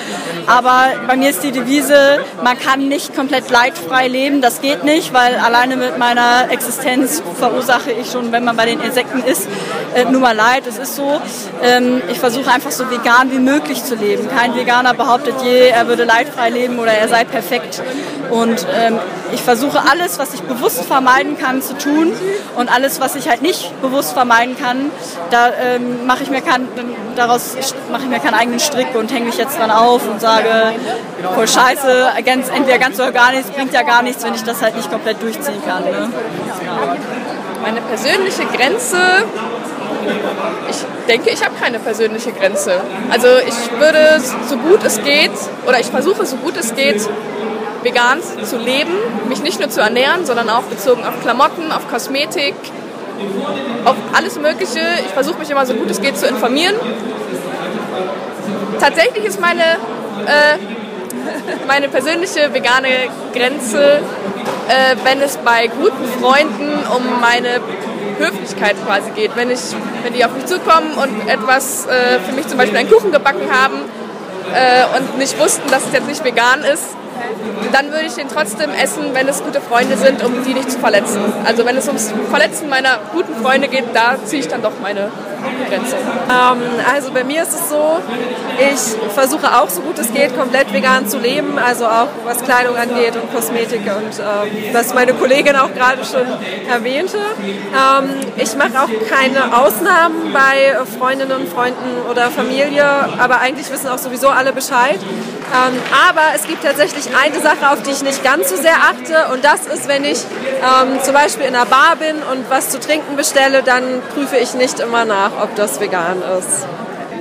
Aber 0.46 0.86
bei 1.06 1.16
mir 1.16 1.30
ist 1.30 1.42
die 1.42 1.52
Devise, 1.52 2.24
man 2.42 2.58
kann 2.58 2.88
nicht 2.88 3.14
komplett 3.14 3.50
leidfrei 3.50 4.08
leben, 4.08 4.40
das 4.40 4.60
geht 4.60 4.84
nicht, 4.84 5.12
weil 5.12 5.36
alleine 5.36 5.76
mit 5.76 5.98
meiner 5.98 6.50
Existenz 6.50 7.22
verursache 7.38 7.92
ich 7.92 8.10
schon, 8.10 8.32
wenn 8.32 8.44
man 8.44 8.56
bei 8.56 8.66
den 8.66 8.80
Insekten 8.80 9.22
ist, 9.22 9.46
äh, 9.94 10.04
nur 10.04 10.20
mal 10.20 10.34
Leid. 10.34 10.66
Es 10.66 10.78
ist 10.78 10.96
so, 10.96 11.20
ähm, 11.62 12.02
ich 12.10 12.18
versuche 12.18 12.50
einfach 12.50 12.70
so 12.70 12.90
vegan 12.90 13.30
wie 13.30 13.38
möglich 13.38 13.84
zu 13.84 13.94
leben. 13.94 14.28
Kein 14.28 14.54
Veganer 14.54 14.94
behauptet 14.94 15.34
je, 15.42 15.68
er 15.68 15.86
würde 15.88 16.04
leidfrei 16.04 16.50
leben 16.50 16.78
oder 16.78 16.92
er 16.92 17.08
sei 17.08 17.24
perfekt. 17.24 17.82
Und 18.30 18.66
ähm, 18.74 18.98
ich 19.32 19.42
versuche 19.42 19.82
alles, 19.90 20.18
was 20.18 20.34
ich 20.34 20.42
bewusst 20.42 20.84
vermeiden 20.84 21.38
kann, 21.38 21.62
zu 21.62 21.76
tun 21.76 22.12
und 22.56 22.72
alles, 22.72 23.00
was 23.00 23.16
ich 23.16 23.28
halt 23.28 23.42
nicht 23.42 23.80
bewusst 23.80 23.89
vermeiden 24.12 24.56
kann, 24.56 24.90
da 25.30 25.50
ähm, 25.60 26.06
mache 26.06 26.22
ich 26.22 26.30
mir 26.30 26.40
kein, 26.40 26.68
daraus 27.16 27.56
mache 27.90 28.02
ich 28.04 28.08
mir 28.08 28.18
keinen 28.20 28.34
eigenen 28.34 28.60
Strick 28.60 28.94
und 28.94 29.12
hänge 29.12 29.26
mich 29.26 29.36
jetzt 29.36 29.58
dran 29.58 29.70
auf 29.70 30.08
und 30.08 30.20
sage, 30.20 30.72
voll 31.34 31.48
Scheiße, 31.48 32.08
ganz, 32.24 32.48
entweder 32.48 32.78
ganz 32.78 32.98
oder 32.98 33.12
gar 33.12 33.32
nichts, 33.32 33.50
bringt 33.50 33.72
ja 33.72 33.82
gar 33.82 34.02
nichts, 34.02 34.24
wenn 34.24 34.34
ich 34.34 34.44
das 34.44 34.62
halt 34.62 34.76
nicht 34.76 34.90
komplett 34.90 35.22
durchziehen 35.22 35.62
kann. 35.66 35.84
Ne? 35.84 36.10
Meine 37.62 37.80
persönliche 37.82 38.44
Grenze 38.46 38.96
Ich 40.70 40.76
denke, 41.08 41.30
ich 41.30 41.44
habe 41.44 41.54
keine 41.60 41.78
persönliche 41.78 42.32
Grenze. 42.32 42.80
Also 43.10 43.26
ich 43.46 43.80
würde 43.80 44.20
so 44.48 44.56
gut 44.56 44.82
es 44.84 45.02
geht, 45.02 45.32
oder 45.66 45.80
ich 45.80 45.86
versuche 45.86 46.24
so 46.26 46.36
gut 46.36 46.56
es 46.56 46.74
geht, 46.74 47.08
vegan 47.82 48.18
zu 48.44 48.58
leben, 48.58 48.92
mich 49.28 49.42
nicht 49.42 49.58
nur 49.58 49.70
zu 49.70 49.80
ernähren, 49.80 50.26
sondern 50.26 50.48
auch 50.50 50.62
bezogen 50.62 51.04
auf 51.04 51.20
Klamotten, 51.22 51.72
auf 51.72 51.88
Kosmetik, 51.88 52.54
auf 53.84 53.96
alles 54.12 54.38
Mögliche. 54.38 54.80
Ich 55.04 55.12
versuche 55.12 55.38
mich 55.38 55.50
immer 55.50 55.66
so 55.66 55.74
gut 55.74 55.90
es 55.90 56.00
geht 56.00 56.16
zu 56.16 56.26
informieren. 56.26 56.74
Tatsächlich 58.78 59.24
ist 59.24 59.40
meine, 59.40 59.62
äh, 59.62 60.56
meine 61.66 61.88
persönliche 61.88 62.52
vegane 62.52 62.88
Grenze, 63.34 64.00
äh, 64.68 64.96
wenn 65.04 65.20
es 65.20 65.36
bei 65.38 65.66
guten 65.66 66.04
Freunden 66.20 66.70
um 66.96 67.20
meine 67.20 67.60
Höflichkeit 68.18 68.76
quasi 68.86 69.10
geht. 69.10 69.36
Wenn, 69.36 69.50
ich, 69.50 69.60
wenn 70.02 70.12
die 70.12 70.24
auf 70.24 70.32
mich 70.32 70.46
zukommen 70.46 70.94
und 70.94 71.28
etwas 71.28 71.86
äh, 71.86 72.20
für 72.20 72.32
mich 72.32 72.46
zum 72.46 72.58
Beispiel 72.58 72.78
einen 72.78 72.90
Kuchen 72.90 73.12
gebacken 73.12 73.50
haben 73.50 73.80
äh, 74.54 74.96
und 74.96 75.18
nicht 75.18 75.38
wussten, 75.38 75.68
dass 75.70 75.86
es 75.86 75.92
jetzt 75.92 76.08
nicht 76.08 76.24
vegan 76.24 76.62
ist, 76.62 76.84
dann 77.72 77.90
würde 77.90 78.06
ich 78.06 78.14
den 78.14 78.28
trotzdem 78.28 78.70
essen, 78.70 79.04
wenn 79.12 79.28
es 79.28 79.42
gute 79.42 79.60
Freunde 79.60 79.96
sind, 79.96 80.24
um 80.24 80.44
die 80.44 80.54
nicht 80.54 80.70
zu 80.70 80.78
verletzen. 80.78 81.20
Also 81.44 81.64
wenn 81.64 81.76
es 81.76 81.86
ums 81.86 82.12
Verletzen 82.30 82.68
meiner 82.68 82.98
guten 83.12 83.34
Freunde 83.42 83.68
geht, 83.68 83.84
da 83.94 84.16
ziehe 84.24 84.40
ich 84.40 84.48
dann 84.48 84.62
doch 84.62 84.72
meine 84.82 85.10
Grenze. 85.68 85.96
Ähm, 85.96 86.62
also 86.92 87.12
bei 87.12 87.24
mir 87.24 87.42
ist 87.42 87.54
es 87.54 87.68
so, 87.70 87.98
ich 88.58 89.12
versuche 89.12 89.46
auch 89.58 89.68
so 89.68 89.80
gut 89.80 89.98
es 89.98 90.12
geht, 90.12 90.36
komplett 90.36 90.72
vegan 90.72 91.08
zu 91.08 91.18
leben, 91.18 91.58
also 91.58 91.86
auch 91.86 92.08
was 92.24 92.42
Kleidung 92.42 92.76
angeht 92.76 93.14
und 93.16 93.32
Kosmetik 93.32 93.80
und 93.80 94.18
ähm, 94.18 94.74
was 94.74 94.94
meine 94.94 95.14
Kollegin 95.14 95.56
auch 95.56 95.72
gerade 95.74 96.04
schon 96.04 96.26
erwähnte. 96.68 97.18
Ähm, 97.38 98.10
ich 98.36 98.54
mache 98.56 98.82
auch 98.82 99.08
keine 99.08 99.56
Ausnahmen 99.56 100.32
bei 100.32 100.76
Freundinnen 100.98 101.32
und 101.32 101.48
Freunden 101.48 102.10
oder 102.10 102.30
Familie, 102.30 102.84
aber 103.18 103.40
eigentlich 103.40 103.70
wissen 103.70 103.88
auch 103.88 103.98
sowieso 103.98 104.28
alle 104.28 104.52
Bescheid. 104.52 104.98
Ähm, 105.00 105.78
aber 106.08 106.34
es 106.34 106.46
gibt 106.46 106.62
tatsächlich 106.62 107.14
eine 107.22 107.40
Sache, 107.40 107.70
auf 107.72 107.82
die 107.82 107.90
ich 107.90 108.02
nicht 108.02 108.24
ganz 108.24 108.50
so 108.50 108.56
sehr 108.56 108.76
achte 108.76 109.32
und 109.32 109.44
das 109.44 109.66
ist, 109.66 109.88
wenn 109.88 110.04
ich 110.04 110.18
ähm, 110.18 110.98
zum 111.02 111.14
Beispiel 111.14 111.46
in 111.46 111.54
einer 111.54 111.66
Bar 111.66 111.96
bin 111.98 112.16
und 112.16 112.48
was 112.48 112.70
zu 112.70 112.80
trinken 112.80 113.16
bestelle, 113.16 113.62
dann 113.62 113.82
prüfe 114.14 114.36
ich 114.36 114.54
nicht 114.54 114.80
immer 114.80 115.04
nach, 115.04 115.32
ob 115.42 115.54
das 115.56 115.80
vegan 115.80 116.22
ist. 116.38 116.66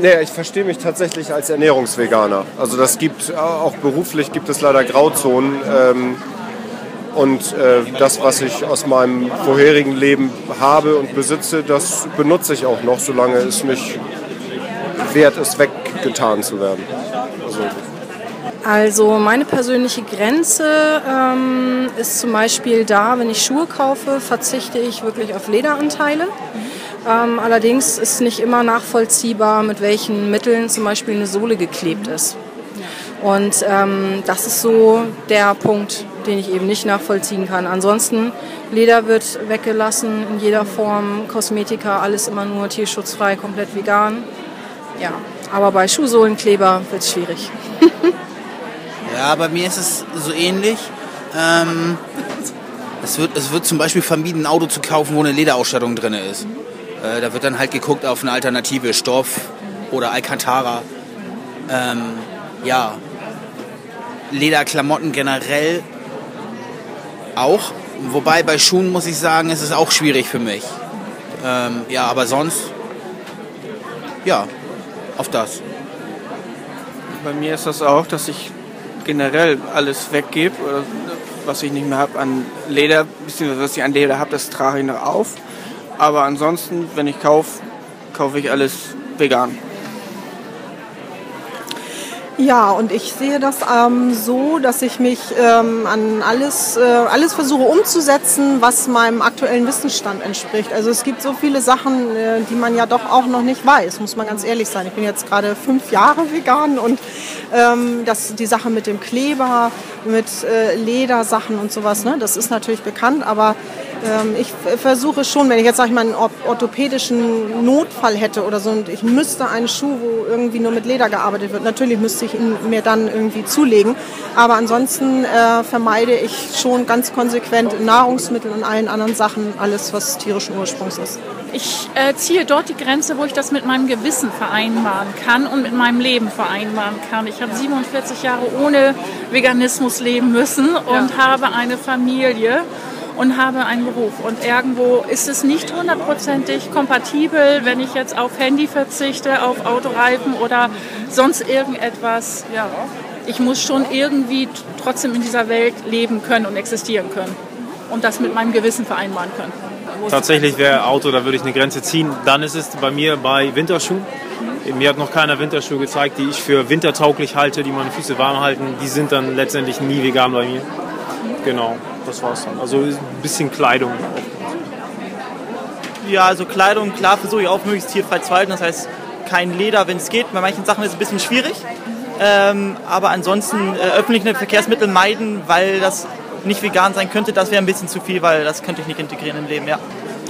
Nee, 0.02 0.22
ich 0.22 0.30
verstehe 0.30 0.64
mich 0.64 0.78
tatsächlich 0.78 1.34
als 1.34 1.50
Ernährungsveganer. 1.50 2.46
Also 2.58 2.78
das 2.78 3.00
gibt, 3.00 3.36
auch 3.36 3.76
beruflich 3.78 4.32
gibt 4.32 4.48
es 4.48 4.62
leider 4.62 4.86
Grauzonen. 4.86 5.60
Ähm, 5.70 6.16
und 7.16 7.54
äh, 7.54 7.82
das, 7.98 8.22
was 8.22 8.40
ich 8.40 8.64
aus 8.64 8.86
meinem 8.86 9.30
vorherigen 9.44 9.98
Leben 9.98 10.32
habe 10.60 10.96
und 10.96 11.16
besitze, 11.16 11.64
das 11.64 12.08
benutze 12.16 12.54
ich 12.54 12.66
auch 12.66 12.82
noch, 12.84 13.00
solange 13.00 13.40
es 13.40 13.64
nicht 13.66 14.00
wert 15.14 15.38
ist, 15.38 15.60
weggetan 15.60 16.44
zu 16.44 16.62
werden. 16.62 16.84
Also 17.46 17.60
also 18.65 19.17
meine 19.19 19.45
persönliche 19.45 20.02
Grenze 20.02 21.02
ähm, 21.08 21.88
ist 21.98 22.19
zum 22.19 22.32
Beispiel 22.34 22.84
da, 22.84 23.17
wenn 23.17 23.30
ich 23.30 23.41
Schuhe 23.41 23.65
kaufe, 23.65 24.19
verzichte 24.19 24.80
ich 24.80 25.04
wirklich 25.04 25.34
auf 25.34 25.48
Lederanteile. 25.48 26.28
Ähm, 27.08 27.39
allerdings 27.39 27.98
ist 27.98 28.22
nicht 28.22 28.39
immer 28.39 28.63
nachvollziehbar, 28.63 29.63
mit 29.63 29.82
welchen 29.82 30.30
Mitteln 30.30 30.69
zum 30.69 30.84
Beispiel 30.84 31.15
eine 31.15 31.28
Sohle 31.28 31.56
geklebt 31.56 32.08
ist. 32.08 32.36
Und 33.22 33.65
ähm, 33.67 34.24
das 34.26 34.48
ist 34.48 34.62
so 34.62 35.04
der 35.30 35.54
Punkt, 35.56 36.06
den 36.26 36.39
ich 36.39 36.54
eben 36.54 36.67
nicht 36.67 36.86
nachvollziehen 36.86 37.48
kann. 37.48 37.65
Ansonsten, 37.65 38.32
Leder 38.72 39.08
wird 39.08 39.39
weggelassen 39.50 40.26
in 40.30 40.39
jeder 40.39 40.65
Form, 40.65 41.28
Kosmetika, 41.28 42.00
alles 42.00 42.28
immer 42.28 42.45
nur 42.45 42.69
tierschutzfrei, 42.69 43.36
komplett 43.36 43.74
vegan. 43.76 44.24
Ja, 45.02 45.12
aber 45.54 45.72
bei 45.72 45.88
Schuhsohlenkleber 45.88 46.82
wird 46.91 47.02
es 47.02 47.12
schwierig. 47.12 47.50
Ja, 49.13 49.36
bei 49.36 49.50
mir 49.50 49.67
ist 49.67 49.78
es 49.78 50.06
so 50.15 50.32
ähnlich. 50.32 50.78
Ähm, 51.38 51.98
es, 53.04 53.17
wird, 53.17 53.36
es 53.38 53.52
wird 53.52 53.65
zum 53.65 53.78
Beispiel 53.78 54.02
vermieden, 54.02 54.43
ein 54.43 54.45
Auto 54.45 54.67
zu 54.67 54.82
kaufen, 54.82 55.15
wo 55.15 55.19
eine 55.19 55.32
Lederausstattung 55.32 55.95
drin 55.95 56.13
ist. 56.13 56.45
Äh, 57.04 57.22
da 57.22 57.34
wird 57.34 57.43
dann 57.43 57.60
halt 57.60 57.72
geguckt 57.72 58.06
auf 58.06 58.22
eine 58.22 58.32
Alternative, 58.32 58.93
Stoff 58.93 59.39
oder 59.91 60.12
Alcantara. 60.12 60.82
Ähm, 61.69 62.02
ja, 62.63 62.95
Lederklamotten 64.32 65.12
generell 65.12 65.84
auch. 67.36 67.72
Wobei 68.12 68.43
bei 68.43 68.58
Schuhen 68.58 68.91
muss 68.91 69.06
ich 69.06 69.17
sagen, 69.17 69.50
ist 69.50 69.62
es 69.62 69.72
auch 69.72 69.91
schwierig 69.91 70.28
für 70.28 70.39
mich. 70.39 70.63
Ähm, 71.45 71.82
ja, 71.89 72.06
aber 72.06 72.28
sonst, 72.28 72.60
ja, 74.26 74.48
auf 75.17 75.30
das. 75.30 75.62
Bei 77.24 77.34
mir 77.34 77.56
ist 77.56 77.65
das 77.65 77.82
auch, 77.82 78.08
dass 78.08 78.28
ich 78.28 78.52
generell 79.10 79.58
alles 79.74 80.12
weggebe, 80.12 80.56
was 81.48 81.63
ich 81.63 81.72
nicht 81.72 81.89
mehr 81.89 81.98
habe 81.98 82.19
an 82.19 82.45
Leder, 82.67 83.08
beziehungsweise 83.26 83.63
was 83.63 83.76
ich 83.76 83.82
an 83.82 83.91
Leder 83.91 84.19
habe, 84.19 84.30
das 84.30 84.52
trage 84.52 84.82
ich 84.82 84.86
noch 84.86 85.04
auf. 85.04 85.34
Aber 85.98 86.26
ansonsten, 86.26 86.88
wenn 86.93 87.08
ich 87.08 87.19
kaufe, 87.19 87.60
kaufe 88.13 88.38
ich 88.38 88.52
alles 88.52 88.93
vegan. 89.17 89.58
Ja, 92.39 92.71
und 92.71 92.93
ich 92.93 93.12
sehe 93.12 93.38
das 93.41 93.58
ähm, 93.69 94.13
so, 94.13 94.60
dass 94.60 94.82
ich 94.82 95.02
mich 95.02 95.19
ähm, 95.38 95.86
an 95.86 96.23
alles, 96.23 96.78
äh, 96.78 96.82
alles 96.82 97.34
versuche 97.34 97.63
umzusetzen, 97.63 98.62
was 98.62 98.88
meinem 98.88 99.21
aktuellen 99.21 99.67
Wissensstand 99.67 100.23
entspricht. 100.23 100.71
Also 100.71 100.89
es 100.89 101.04
gibt 101.04 101.21
so 101.21 101.34
viele 101.34 101.60
Sachen, 101.60 102.15
äh, 102.15 102.39
die 102.49 102.56
man 102.56 102.78
ja 102.78 102.86
doch 102.86 103.12
auch 103.12 103.25
noch 103.25 103.41
nicht 103.41 103.65
weiß, 103.65 103.99
muss 103.99 104.15
man 104.15 104.25
ganz 104.25 104.45
ehrlich 104.45 104.69
sein. 104.69 104.88
Ich 104.88 104.93
bin 104.93 105.04
jetzt 105.04 105.28
gerade 105.28 105.54
fünf 105.54 105.91
Jahre 105.91 106.32
vegan 106.32 106.80
und 106.80 106.97
ähm, 107.54 108.06
das, 108.06 108.34
die 108.36 108.45
Sache 108.45 108.69
mit 108.69 108.88
dem 108.88 109.02
Kleber, 109.02 109.69
mit 110.06 110.28
äh, 110.45 110.75
Ledersachen 110.75 111.60
und 111.60 111.73
sowas, 111.73 112.06
ne, 112.06 112.15
das 112.19 112.38
ist 112.38 112.52
natürlich 112.52 112.84
bekannt, 112.84 113.28
aber 113.28 113.58
ich 114.40 114.54
versuche 114.78 115.26
schon, 115.26 115.50
wenn 115.50 115.60
ich 115.60 115.66
jetzt 115.66 115.78
sag 115.78 115.88
ich 115.88 115.92
mal 115.92 116.02
einen 116.02 116.16
orthopädischen 116.16 117.66
Notfall 117.66 118.16
hätte 118.16 118.46
oder 118.46 118.60
so 118.60 118.70
und 118.70 118.90
ich 118.90 119.04
müsste 119.04 119.50
einen 119.50 119.68
Schuh, 119.68 119.98
wo 120.02 120.26
irgendwie 120.30 120.60
nur 120.60 120.72
mit 120.72 120.86
Leder 120.86 121.10
gearbeitet 121.10 121.52
wird, 121.52 121.64
natürlich 121.64 122.00
müsste 122.00 122.26
ich 122.26 122.34
ihn 122.34 122.56
mir 122.70 122.82
dann 122.82 123.08
irgendwie 123.08 123.44
zulegen. 123.44 123.96
Aber 124.36 124.56
ansonsten 124.56 125.26
äh, 125.26 125.64
vermeide 125.64 126.14
ich 126.14 126.52
schon 126.56 126.86
ganz 126.86 127.14
konsequent 127.14 127.74
in 127.74 127.86
Nahrungsmitteln 127.86 128.54
und 128.54 128.64
allen 128.64 128.88
anderen 128.88 129.16
Sachen 129.16 129.54
alles, 129.58 129.92
was 129.92 130.18
tierischen 130.18 130.58
Ursprungs 130.58 130.98
ist. 130.98 131.20
Ich 131.52 131.90
äh, 131.96 132.14
ziehe 132.14 132.46
dort 132.46 132.70
die 132.70 132.76
Grenze, 132.76 133.18
wo 133.18 133.26
ich 133.26 133.34
das 133.34 133.52
mit 133.52 133.66
meinem 133.66 133.88
Gewissen 133.88 134.32
vereinbaren 134.32 135.08
kann 135.26 135.48
und 135.48 135.64
mit 135.64 135.74
meinem 135.74 136.00
Leben 136.00 136.30
vereinbaren 136.30 136.96
kann. 137.10 137.26
Ich 137.26 137.42
habe 137.42 137.56
47 137.56 138.22
Jahre 138.22 138.46
ohne 138.64 138.94
Veganismus 139.32 140.00
leben 140.00 140.32
müssen 140.32 140.76
und 140.76 141.10
ja. 141.10 141.18
habe 141.18 141.52
eine 141.52 141.78
Familie 141.78 142.62
und 143.15 143.38
habe 143.38 143.65
einen 143.65 143.86
Beruf. 143.86 144.13
Und 144.24 144.43
irgendwo 144.43 145.04
ist 145.10 145.28
es 145.28 145.43
nicht 145.43 145.74
hundertprozentig 145.74 146.72
kompatibel, 146.72 147.62
wenn 147.63 147.80
ich 147.80 147.93
jetzt 147.93 148.17
auf 148.17 148.39
Handy 148.39 148.67
verzichte, 148.67 149.43
auf 149.43 149.65
Autoreifen 149.65 150.34
oder 150.34 150.69
sonst 151.10 151.48
irgendetwas. 151.48 152.45
Ja, 152.56 152.69
ich 153.26 153.39
muss 153.39 153.62
schon 153.62 153.86
irgendwie 153.91 154.48
trotzdem 154.82 155.13
in 155.15 155.22
dieser 155.22 155.50
Welt 155.50 155.74
leben 155.89 156.24
können 156.24 156.45
und 156.45 156.56
existieren 156.56 157.10
können 157.13 157.36
und 157.89 158.04
das 158.04 158.19
mit 158.19 158.34
meinem 158.34 158.52
Gewissen 158.52 158.86
vereinbaren 158.86 159.30
können. 159.36 159.52
Tatsächlich 160.10 160.58
wäre 160.58 160.86
Auto, 160.86 161.12
da 161.12 161.26
würde 161.26 161.36
ich 161.36 161.43
eine 161.43 161.52
Grenze 161.52 161.82
ziehen. 161.82 162.10
Dann 162.26 162.41
ist 162.41 162.56
es 162.56 162.69
bei 162.69 162.89
mir 162.89 163.17
bei 163.17 163.54
Winterschuhen. 163.54 164.06
Mir 164.78 164.89
hat 164.89 164.98
noch 164.98 165.12
keiner 165.12 165.39
Winterschuhe 165.39 165.80
gezeigt, 165.80 166.19
die 166.19 166.30
ich 166.30 166.41
für 166.41 166.69
wintertauglich 166.69 167.36
halte, 167.36 167.63
die 167.63 167.72
meine 167.72 167.91
Füße 167.91 168.17
warm 168.17 168.39
halten. 168.39 168.76
Die 168.82 168.88
sind 168.88 169.12
dann 169.12 169.36
letztendlich 169.36 169.82
nie 169.82 170.04
vegan 170.04 170.32
bei 170.32 170.45
mir. 170.45 170.62
Genau 171.43 171.76
das 172.06 172.22
war's 172.24 172.46
dann. 172.46 172.60
Also 172.60 172.78
ein 172.78 172.98
bisschen 173.22 173.52
Kleidung. 173.52 173.92
Ja, 176.08 176.26
also 176.26 176.46
Kleidung, 176.46 176.96
klar, 176.96 177.18
versuche 177.18 177.44
ich 177.44 177.48
auch 177.48 177.64
möglichst 177.66 177.92
tierfrei 177.92 178.20
zu 178.20 178.32
halten. 178.32 178.52
Das 178.52 178.62
heißt, 178.62 178.90
kein 179.30 179.58
Leder, 179.58 179.88
wenn 179.88 179.98
es 179.98 180.10
geht. 180.10 180.32
Bei 180.34 180.42
manchen 180.42 180.66
Sachen 180.66 180.84
ist 180.84 180.90
es 180.90 180.96
ein 180.96 181.00
bisschen 181.00 181.20
schwierig. 181.20 181.54
Ähm, 182.20 182.76
aber 182.90 183.12
ansonsten 183.12 183.76
äh, 183.76 183.98
öffentliche 183.98 184.36
Verkehrsmittel 184.36 184.88
meiden, 184.88 185.42
weil 185.48 185.80
das 185.80 186.06
nicht 186.44 186.62
vegan 186.62 186.94
sein 186.94 187.10
könnte, 187.10 187.32
das 187.32 187.52
wäre 187.52 187.62
ein 187.62 187.66
bisschen 187.66 187.88
zu 187.88 188.02
viel, 188.02 188.22
weil 188.22 188.44
das 188.44 188.62
könnte 188.64 188.82
ich 188.82 188.88
nicht 188.88 189.00
integrieren 189.00 189.38
im 189.38 189.48
Leben, 189.48 189.68
ja. 189.68 189.80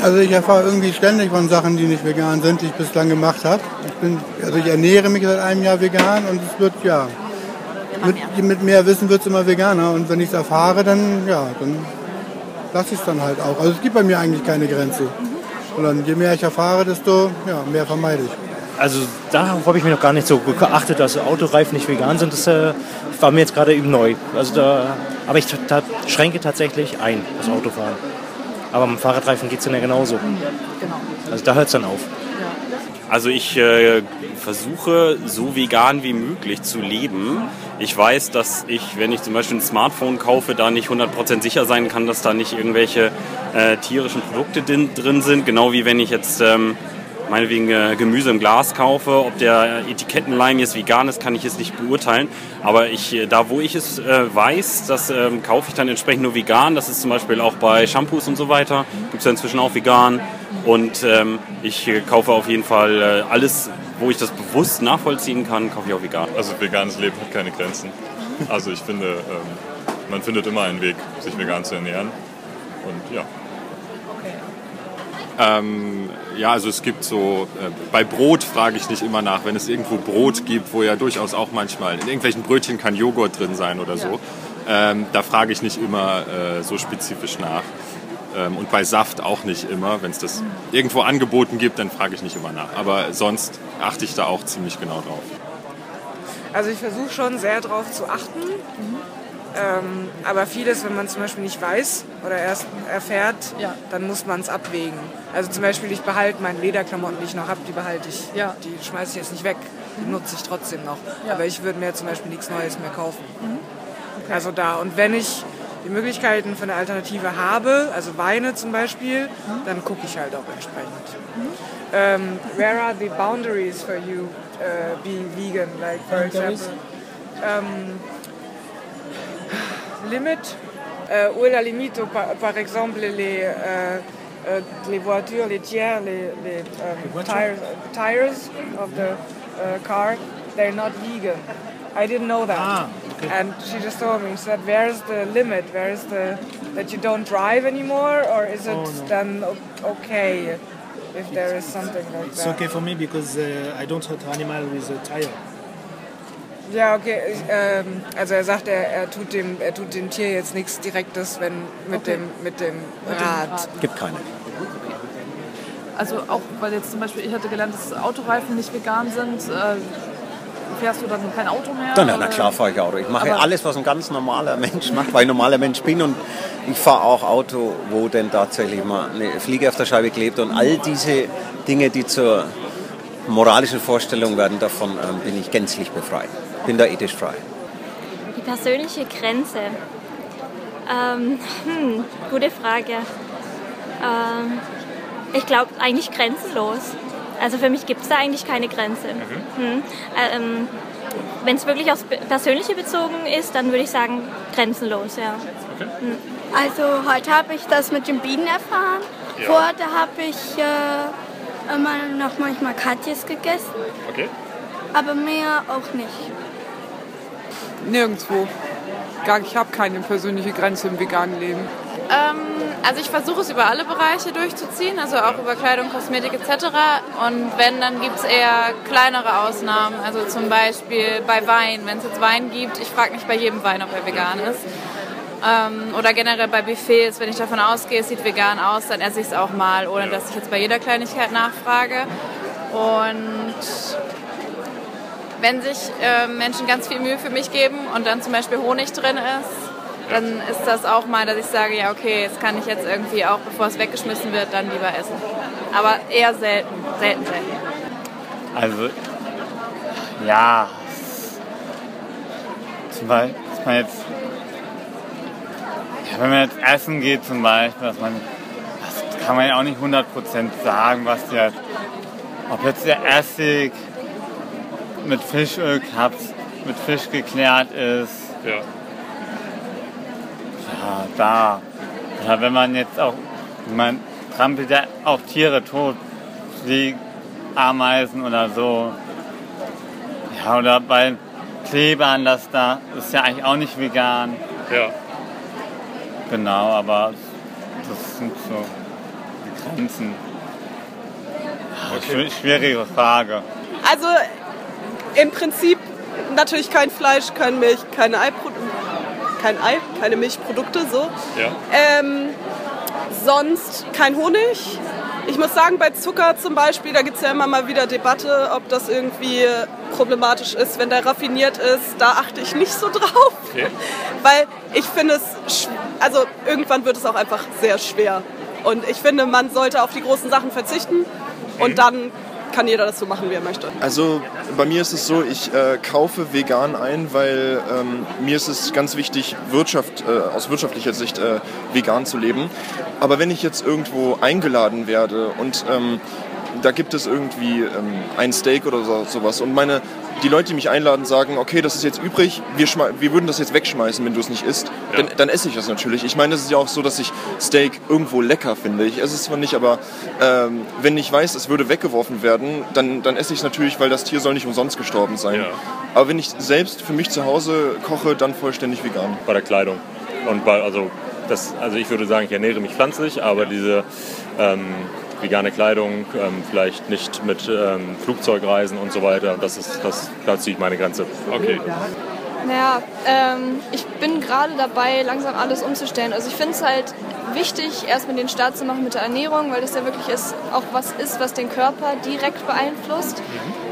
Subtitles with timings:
[0.01, 3.43] Also ich erfahre irgendwie ständig von Sachen, die nicht vegan sind, die ich bislang gemacht
[3.43, 3.61] habe.
[3.85, 7.07] Ich bin, also ich ernähre mich seit einem Jahr vegan und es wird ja
[8.05, 9.91] mit, mit, mehr Wissen wird es immer veganer.
[9.91, 11.77] Und wenn ich es erfahre, dann, ja, dann
[12.73, 13.59] lasse ich es dann halt auch.
[13.59, 15.03] Also es gibt bei mir eigentlich keine Grenze.
[15.75, 18.31] Sondern je mehr ich erfahre, desto ja, mehr vermeide ich.
[18.79, 18.99] Also
[19.31, 22.31] darauf habe ich mir noch gar nicht so geachtet, dass Autoreifen nicht vegan sind.
[22.31, 22.73] Das äh,
[23.19, 24.15] war mir jetzt gerade eben neu.
[24.35, 24.95] Also da,
[25.27, 25.45] aber ich
[26.07, 27.95] schränke tatsächlich ein, das Autofahren.
[28.71, 30.15] Aber mit Fahrradreifen geht es dann ja genauso.
[30.79, 30.95] Genau.
[31.31, 31.99] Also da hört es dann auf.
[33.09, 34.03] Also ich äh,
[34.35, 37.41] versuche so vegan wie möglich zu leben.
[37.79, 41.65] Ich weiß, dass ich, wenn ich zum Beispiel ein Smartphone kaufe, da nicht 100% sicher
[41.65, 43.11] sein kann, dass da nicht irgendwelche
[43.55, 45.47] äh, tierischen Produkte drin sind.
[45.47, 46.77] Genau wie wenn ich jetzt ähm,
[47.29, 49.25] meinetwegen äh, Gemüse im Glas kaufe.
[49.25, 52.27] Ob der Etikettenleim jetzt vegan ist, kann ich jetzt nicht beurteilen.
[52.63, 56.23] Aber ich, äh, da, wo ich es äh, weiß, das ähm, kaufe ich dann entsprechend
[56.23, 56.75] nur vegan.
[56.75, 58.85] Das ist zum Beispiel auch bei Shampoos und so weiter.
[59.11, 60.19] Gibt es ja inzwischen auch vegan.
[60.65, 65.47] Und ähm, ich äh, kaufe auf jeden Fall äh, alles, wo ich das bewusst nachvollziehen
[65.47, 66.27] kann, kaufe ich auch vegan.
[66.35, 67.89] Also veganes Leben hat keine Grenzen.
[68.47, 72.09] Also ich finde, ähm, man findet immer einen Weg, sich vegan zu ernähren.
[72.85, 73.23] Und ja.
[75.39, 79.55] Ähm, ja, also es gibt so, äh, bei Brot frage ich nicht immer nach, wenn
[79.55, 83.55] es irgendwo Brot gibt, wo ja durchaus auch manchmal, in irgendwelchen Brötchen kann Joghurt drin
[83.55, 84.19] sein oder so,
[84.67, 87.63] ähm, da frage ich nicht immer äh, so spezifisch nach.
[88.35, 90.01] Ähm, und bei Saft auch nicht immer.
[90.01, 92.75] Wenn es das irgendwo angeboten gibt, dann frage ich nicht immer nach.
[92.75, 95.23] Aber sonst achte ich da auch ziemlich genau drauf.
[96.53, 98.39] Also ich versuche schon sehr darauf zu achten.
[99.55, 103.35] Ähm, aber vieles, wenn man zum Beispiel nicht weiß oder erst erfährt,
[103.89, 104.99] dann muss man es abwägen.
[105.33, 108.29] Also zum Beispiel, ich behalte meine Lederklamotten, die ich noch habe, die behalte ich.
[108.33, 109.57] Die schmeiße ich jetzt nicht weg.
[109.97, 110.97] Die nutze ich trotzdem noch.
[111.29, 113.23] Aber ich würde mir zum Beispiel nichts Neues mehr kaufen.
[114.31, 114.75] Also da.
[114.75, 115.43] Und wenn ich
[115.85, 119.29] die Möglichkeiten für eine Alternative habe, also Weine zum Beispiel,
[119.65, 120.91] dann gucke ich halt auch entsprechend.
[121.91, 124.27] Um, where are the boundaries for you
[124.61, 125.69] uh, being vegan?
[125.81, 126.67] Like, for example,
[127.41, 127.99] um,
[130.09, 130.55] limit
[131.11, 133.99] euh, où est la limite par, par exemple les euh,
[134.47, 137.33] euh, les voitures les tiers les, les um, voitures?
[137.33, 137.57] tires
[137.93, 140.15] tires of the uh, car
[140.55, 141.37] they're not vegan
[141.95, 143.27] I didn't know that Ah, okay.
[143.37, 146.37] and she just told me she said where's the limit where's the
[146.75, 149.07] that you don't drive anymore or is it Oh, no.
[149.07, 149.43] then
[149.83, 150.57] okay
[151.15, 152.37] if there is something like that?
[152.37, 155.33] It's okay for me because uh, I don't hurt animal with a tire.
[156.73, 157.17] Ja, okay.
[157.33, 160.79] Ich, ähm, also er sagt, er, er, tut dem, er tut dem Tier jetzt nichts
[160.79, 161.53] Direktes, wenn
[161.89, 162.11] mit Okay.
[162.13, 162.75] dem mit dem
[163.07, 163.67] Rad.
[163.81, 164.17] Gibt keine.
[165.97, 169.41] Also auch, weil jetzt zum Beispiel, ich hatte gelernt, dass Autoreifen nicht vegan sind.
[169.53, 169.75] Äh,
[170.79, 171.93] fährst du dann kein Auto mehr?
[172.05, 172.97] Na, na, klar fahre ich Auto.
[172.97, 175.81] Ich mache Aber- alles, was ein ganz normaler Mensch macht, weil ich ein normaler Mensch
[175.81, 176.01] bin.
[176.01, 176.15] Und
[176.71, 180.39] ich fahre auch Auto, wo denn tatsächlich mal eine Fliege auf der Scheibe klebt.
[180.39, 181.25] Und all diese
[181.67, 182.45] Dinge, die zur
[183.27, 186.29] moralischen Vorstellung werden, davon ähm, bin ich gänzlich befreit.
[186.65, 187.35] Bin da ethisch frei.
[188.35, 189.59] Die persönliche Grenze.
[190.89, 192.93] Ähm, hm, gute Frage.
[194.01, 194.59] Ähm,
[195.33, 196.79] ich glaube eigentlich grenzenlos.
[197.41, 199.09] Also für mich gibt es da eigentlich keine Grenze.
[199.55, 199.83] Hm.
[200.33, 200.67] Ähm,
[201.45, 205.35] Wenn es wirklich aufs Persönliche bezogen ist, dann würde ich sagen grenzenlos, ja.
[205.79, 206.17] Hm.
[206.53, 209.01] Also heute habe ich das mit den Bienen erfahren.
[209.39, 209.45] Ja.
[209.45, 213.73] Vorher habe ich äh, immer noch manchmal Katjes gegessen,
[214.09, 214.27] Okay.
[214.93, 216.09] aber mehr auch nicht.
[217.85, 218.47] Nirgendwo.
[219.25, 221.59] Gar, ich habe keine persönliche Grenze im veganen Leben.
[222.09, 222.37] Ähm,
[222.83, 226.65] also ich versuche es über alle Bereiche durchzuziehen, also auch über Kleidung, Kosmetik etc.
[227.27, 229.95] Und wenn, dann gibt es eher kleinere Ausnahmen.
[230.03, 231.81] Also zum Beispiel bei Wein.
[231.85, 234.61] Wenn es jetzt Wein gibt, ich frage nicht bei jedem Wein, ob er vegan ist.
[235.47, 239.21] Ähm, oder generell bei Buffets, wenn ich davon ausgehe, es sieht vegan aus, dann esse
[239.21, 242.05] ich es auch mal, ohne dass ich jetzt bei jeder Kleinigkeit nachfrage.
[242.73, 243.55] Und
[245.41, 248.91] wenn sich äh, Menschen ganz viel Mühe für mich geben und dann zum Beispiel Honig
[248.91, 249.69] drin ist,
[250.09, 253.25] dann ist das auch mal, dass ich sage, ja okay, das kann ich jetzt irgendwie
[253.25, 255.13] auch, bevor es weggeschmissen wird, dann lieber essen.
[255.77, 257.51] Aber eher selten, selten, selten.
[258.55, 258.89] Also,
[260.25, 260.67] ja.
[262.91, 263.97] Zum Beispiel, dass man jetzt,
[266.11, 268.19] ja, wenn man jetzt essen geht zum Beispiel, dass man,
[268.81, 270.03] das kann man ja auch nicht 100%
[270.63, 271.53] sagen, was der,
[272.49, 273.71] ob jetzt der Essig
[275.09, 276.21] mit Fischöl gehabt,
[276.65, 278.11] mit Fisch geklärt ist.
[278.45, 278.55] Ja.
[280.81, 281.61] Ja, da.
[282.23, 283.13] Oder wenn man jetzt auch,
[283.75, 283.99] man
[284.37, 285.95] trampelt ja auch Tiere tot,
[286.65, 286.95] wie
[287.55, 288.93] Ameisen oder so.
[290.45, 291.15] Ja, oder bei
[291.69, 294.35] Klebern, das da ist ja eigentlich auch nicht vegan.
[294.71, 294.89] Ja.
[296.29, 297.13] Genau, aber
[297.89, 298.63] das sind so
[299.45, 300.13] die Grenzen.
[301.91, 303.41] Ja, schw- Schwierige Frage.
[303.89, 304.05] Also
[305.15, 305.77] im Prinzip
[306.35, 308.49] natürlich kein Fleisch, kein Milch, keine Eipro
[309.41, 311.09] kein Ei, keine Milchprodukte so.
[311.37, 311.55] Ja.
[311.71, 312.29] Ähm,
[313.25, 314.79] sonst kein Honig.
[315.27, 318.51] Ich muss sagen, bei Zucker zum Beispiel, da gibt es ja immer mal wieder Debatte,
[318.53, 319.45] ob das irgendwie
[319.95, 321.95] problematisch ist, wenn der raffiniert ist.
[321.99, 323.33] Da achte ich nicht so drauf.
[323.51, 323.67] Okay.
[324.23, 325.67] Weil ich finde es,
[325.99, 328.23] also irgendwann wird es auch einfach sehr schwer.
[328.63, 331.05] Und ich finde, man sollte auf die großen Sachen verzichten
[331.59, 332.11] und dann
[332.59, 333.69] kann jeder das so machen, wie er möchte.
[333.79, 334.21] Also
[334.57, 338.73] bei mir ist es so, ich äh, kaufe vegan ein, weil ähm, mir ist es
[338.73, 341.39] ganz wichtig, Wirtschaft, äh, aus wirtschaftlicher Sicht äh,
[341.71, 342.49] vegan zu leben.
[342.99, 346.01] Aber wenn ich jetzt irgendwo eingeladen werde und ähm,
[346.61, 349.81] da gibt es irgendwie ähm, ein Steak oder so, sowas und meine
[350.23, 352.67] die Leute, die mich einladen, sagen, okay, das ist jetzt übrig, wir,
[352.99, 354.97] wir würden das jetzt wegschmeißen, wenn du es nicht isst, ja.
[354.97, 356.03] dann, dann, esse ich das natürlich.
[356.03, 358.85] Ich meine, es ist ja auch so, dass ich Steak irgendwo lecker finde.
[358.85, 359.79] Ich esse es zwar nicht, aber
[360.21, 363.89] ähm, wenn ich weiß, es würde weggeworfen werden, dann, dann esse ich es natürlich, weil
[363.89, 365.41] das Tier soll nicht umsonst gestorben sein.
[365.41, 365.47] Ja.
[365.95, 369.17] Aber wenn ich selbst für mich zu Hause koche, dann vollständig vegan.
[369.25, 369.77] Bei der Kleidung.
[370.29, 370.91] Und bei, also,
[371.27, 373.83] das, also ich würde sagen, ich ernähre mich pflanzlich, aber diese
[374.37, 374.65] ähm,
[375.21, 379.37] vegane Kleidung, ähm, vielleicht nicht mit ähm, Flugzeugreisen und so weiter.
[379.39, 381.05] Das ist, das, da ziehe ich meine Grenze.
[381.31, 381.59] Okay.
[382.47, 386.13] Naja, ähm, ich bin gerade dabei, langsam alles umzustellen.
[386.13, 386.93] Also ich finde es halt
[387.33, 390.63] wichtig, erstmal den Start zu machen mit der Ernährung, weil das ja wirklich ist, auch
[390.71, 393.21] was ist, was den Körper direkt beeinflusst.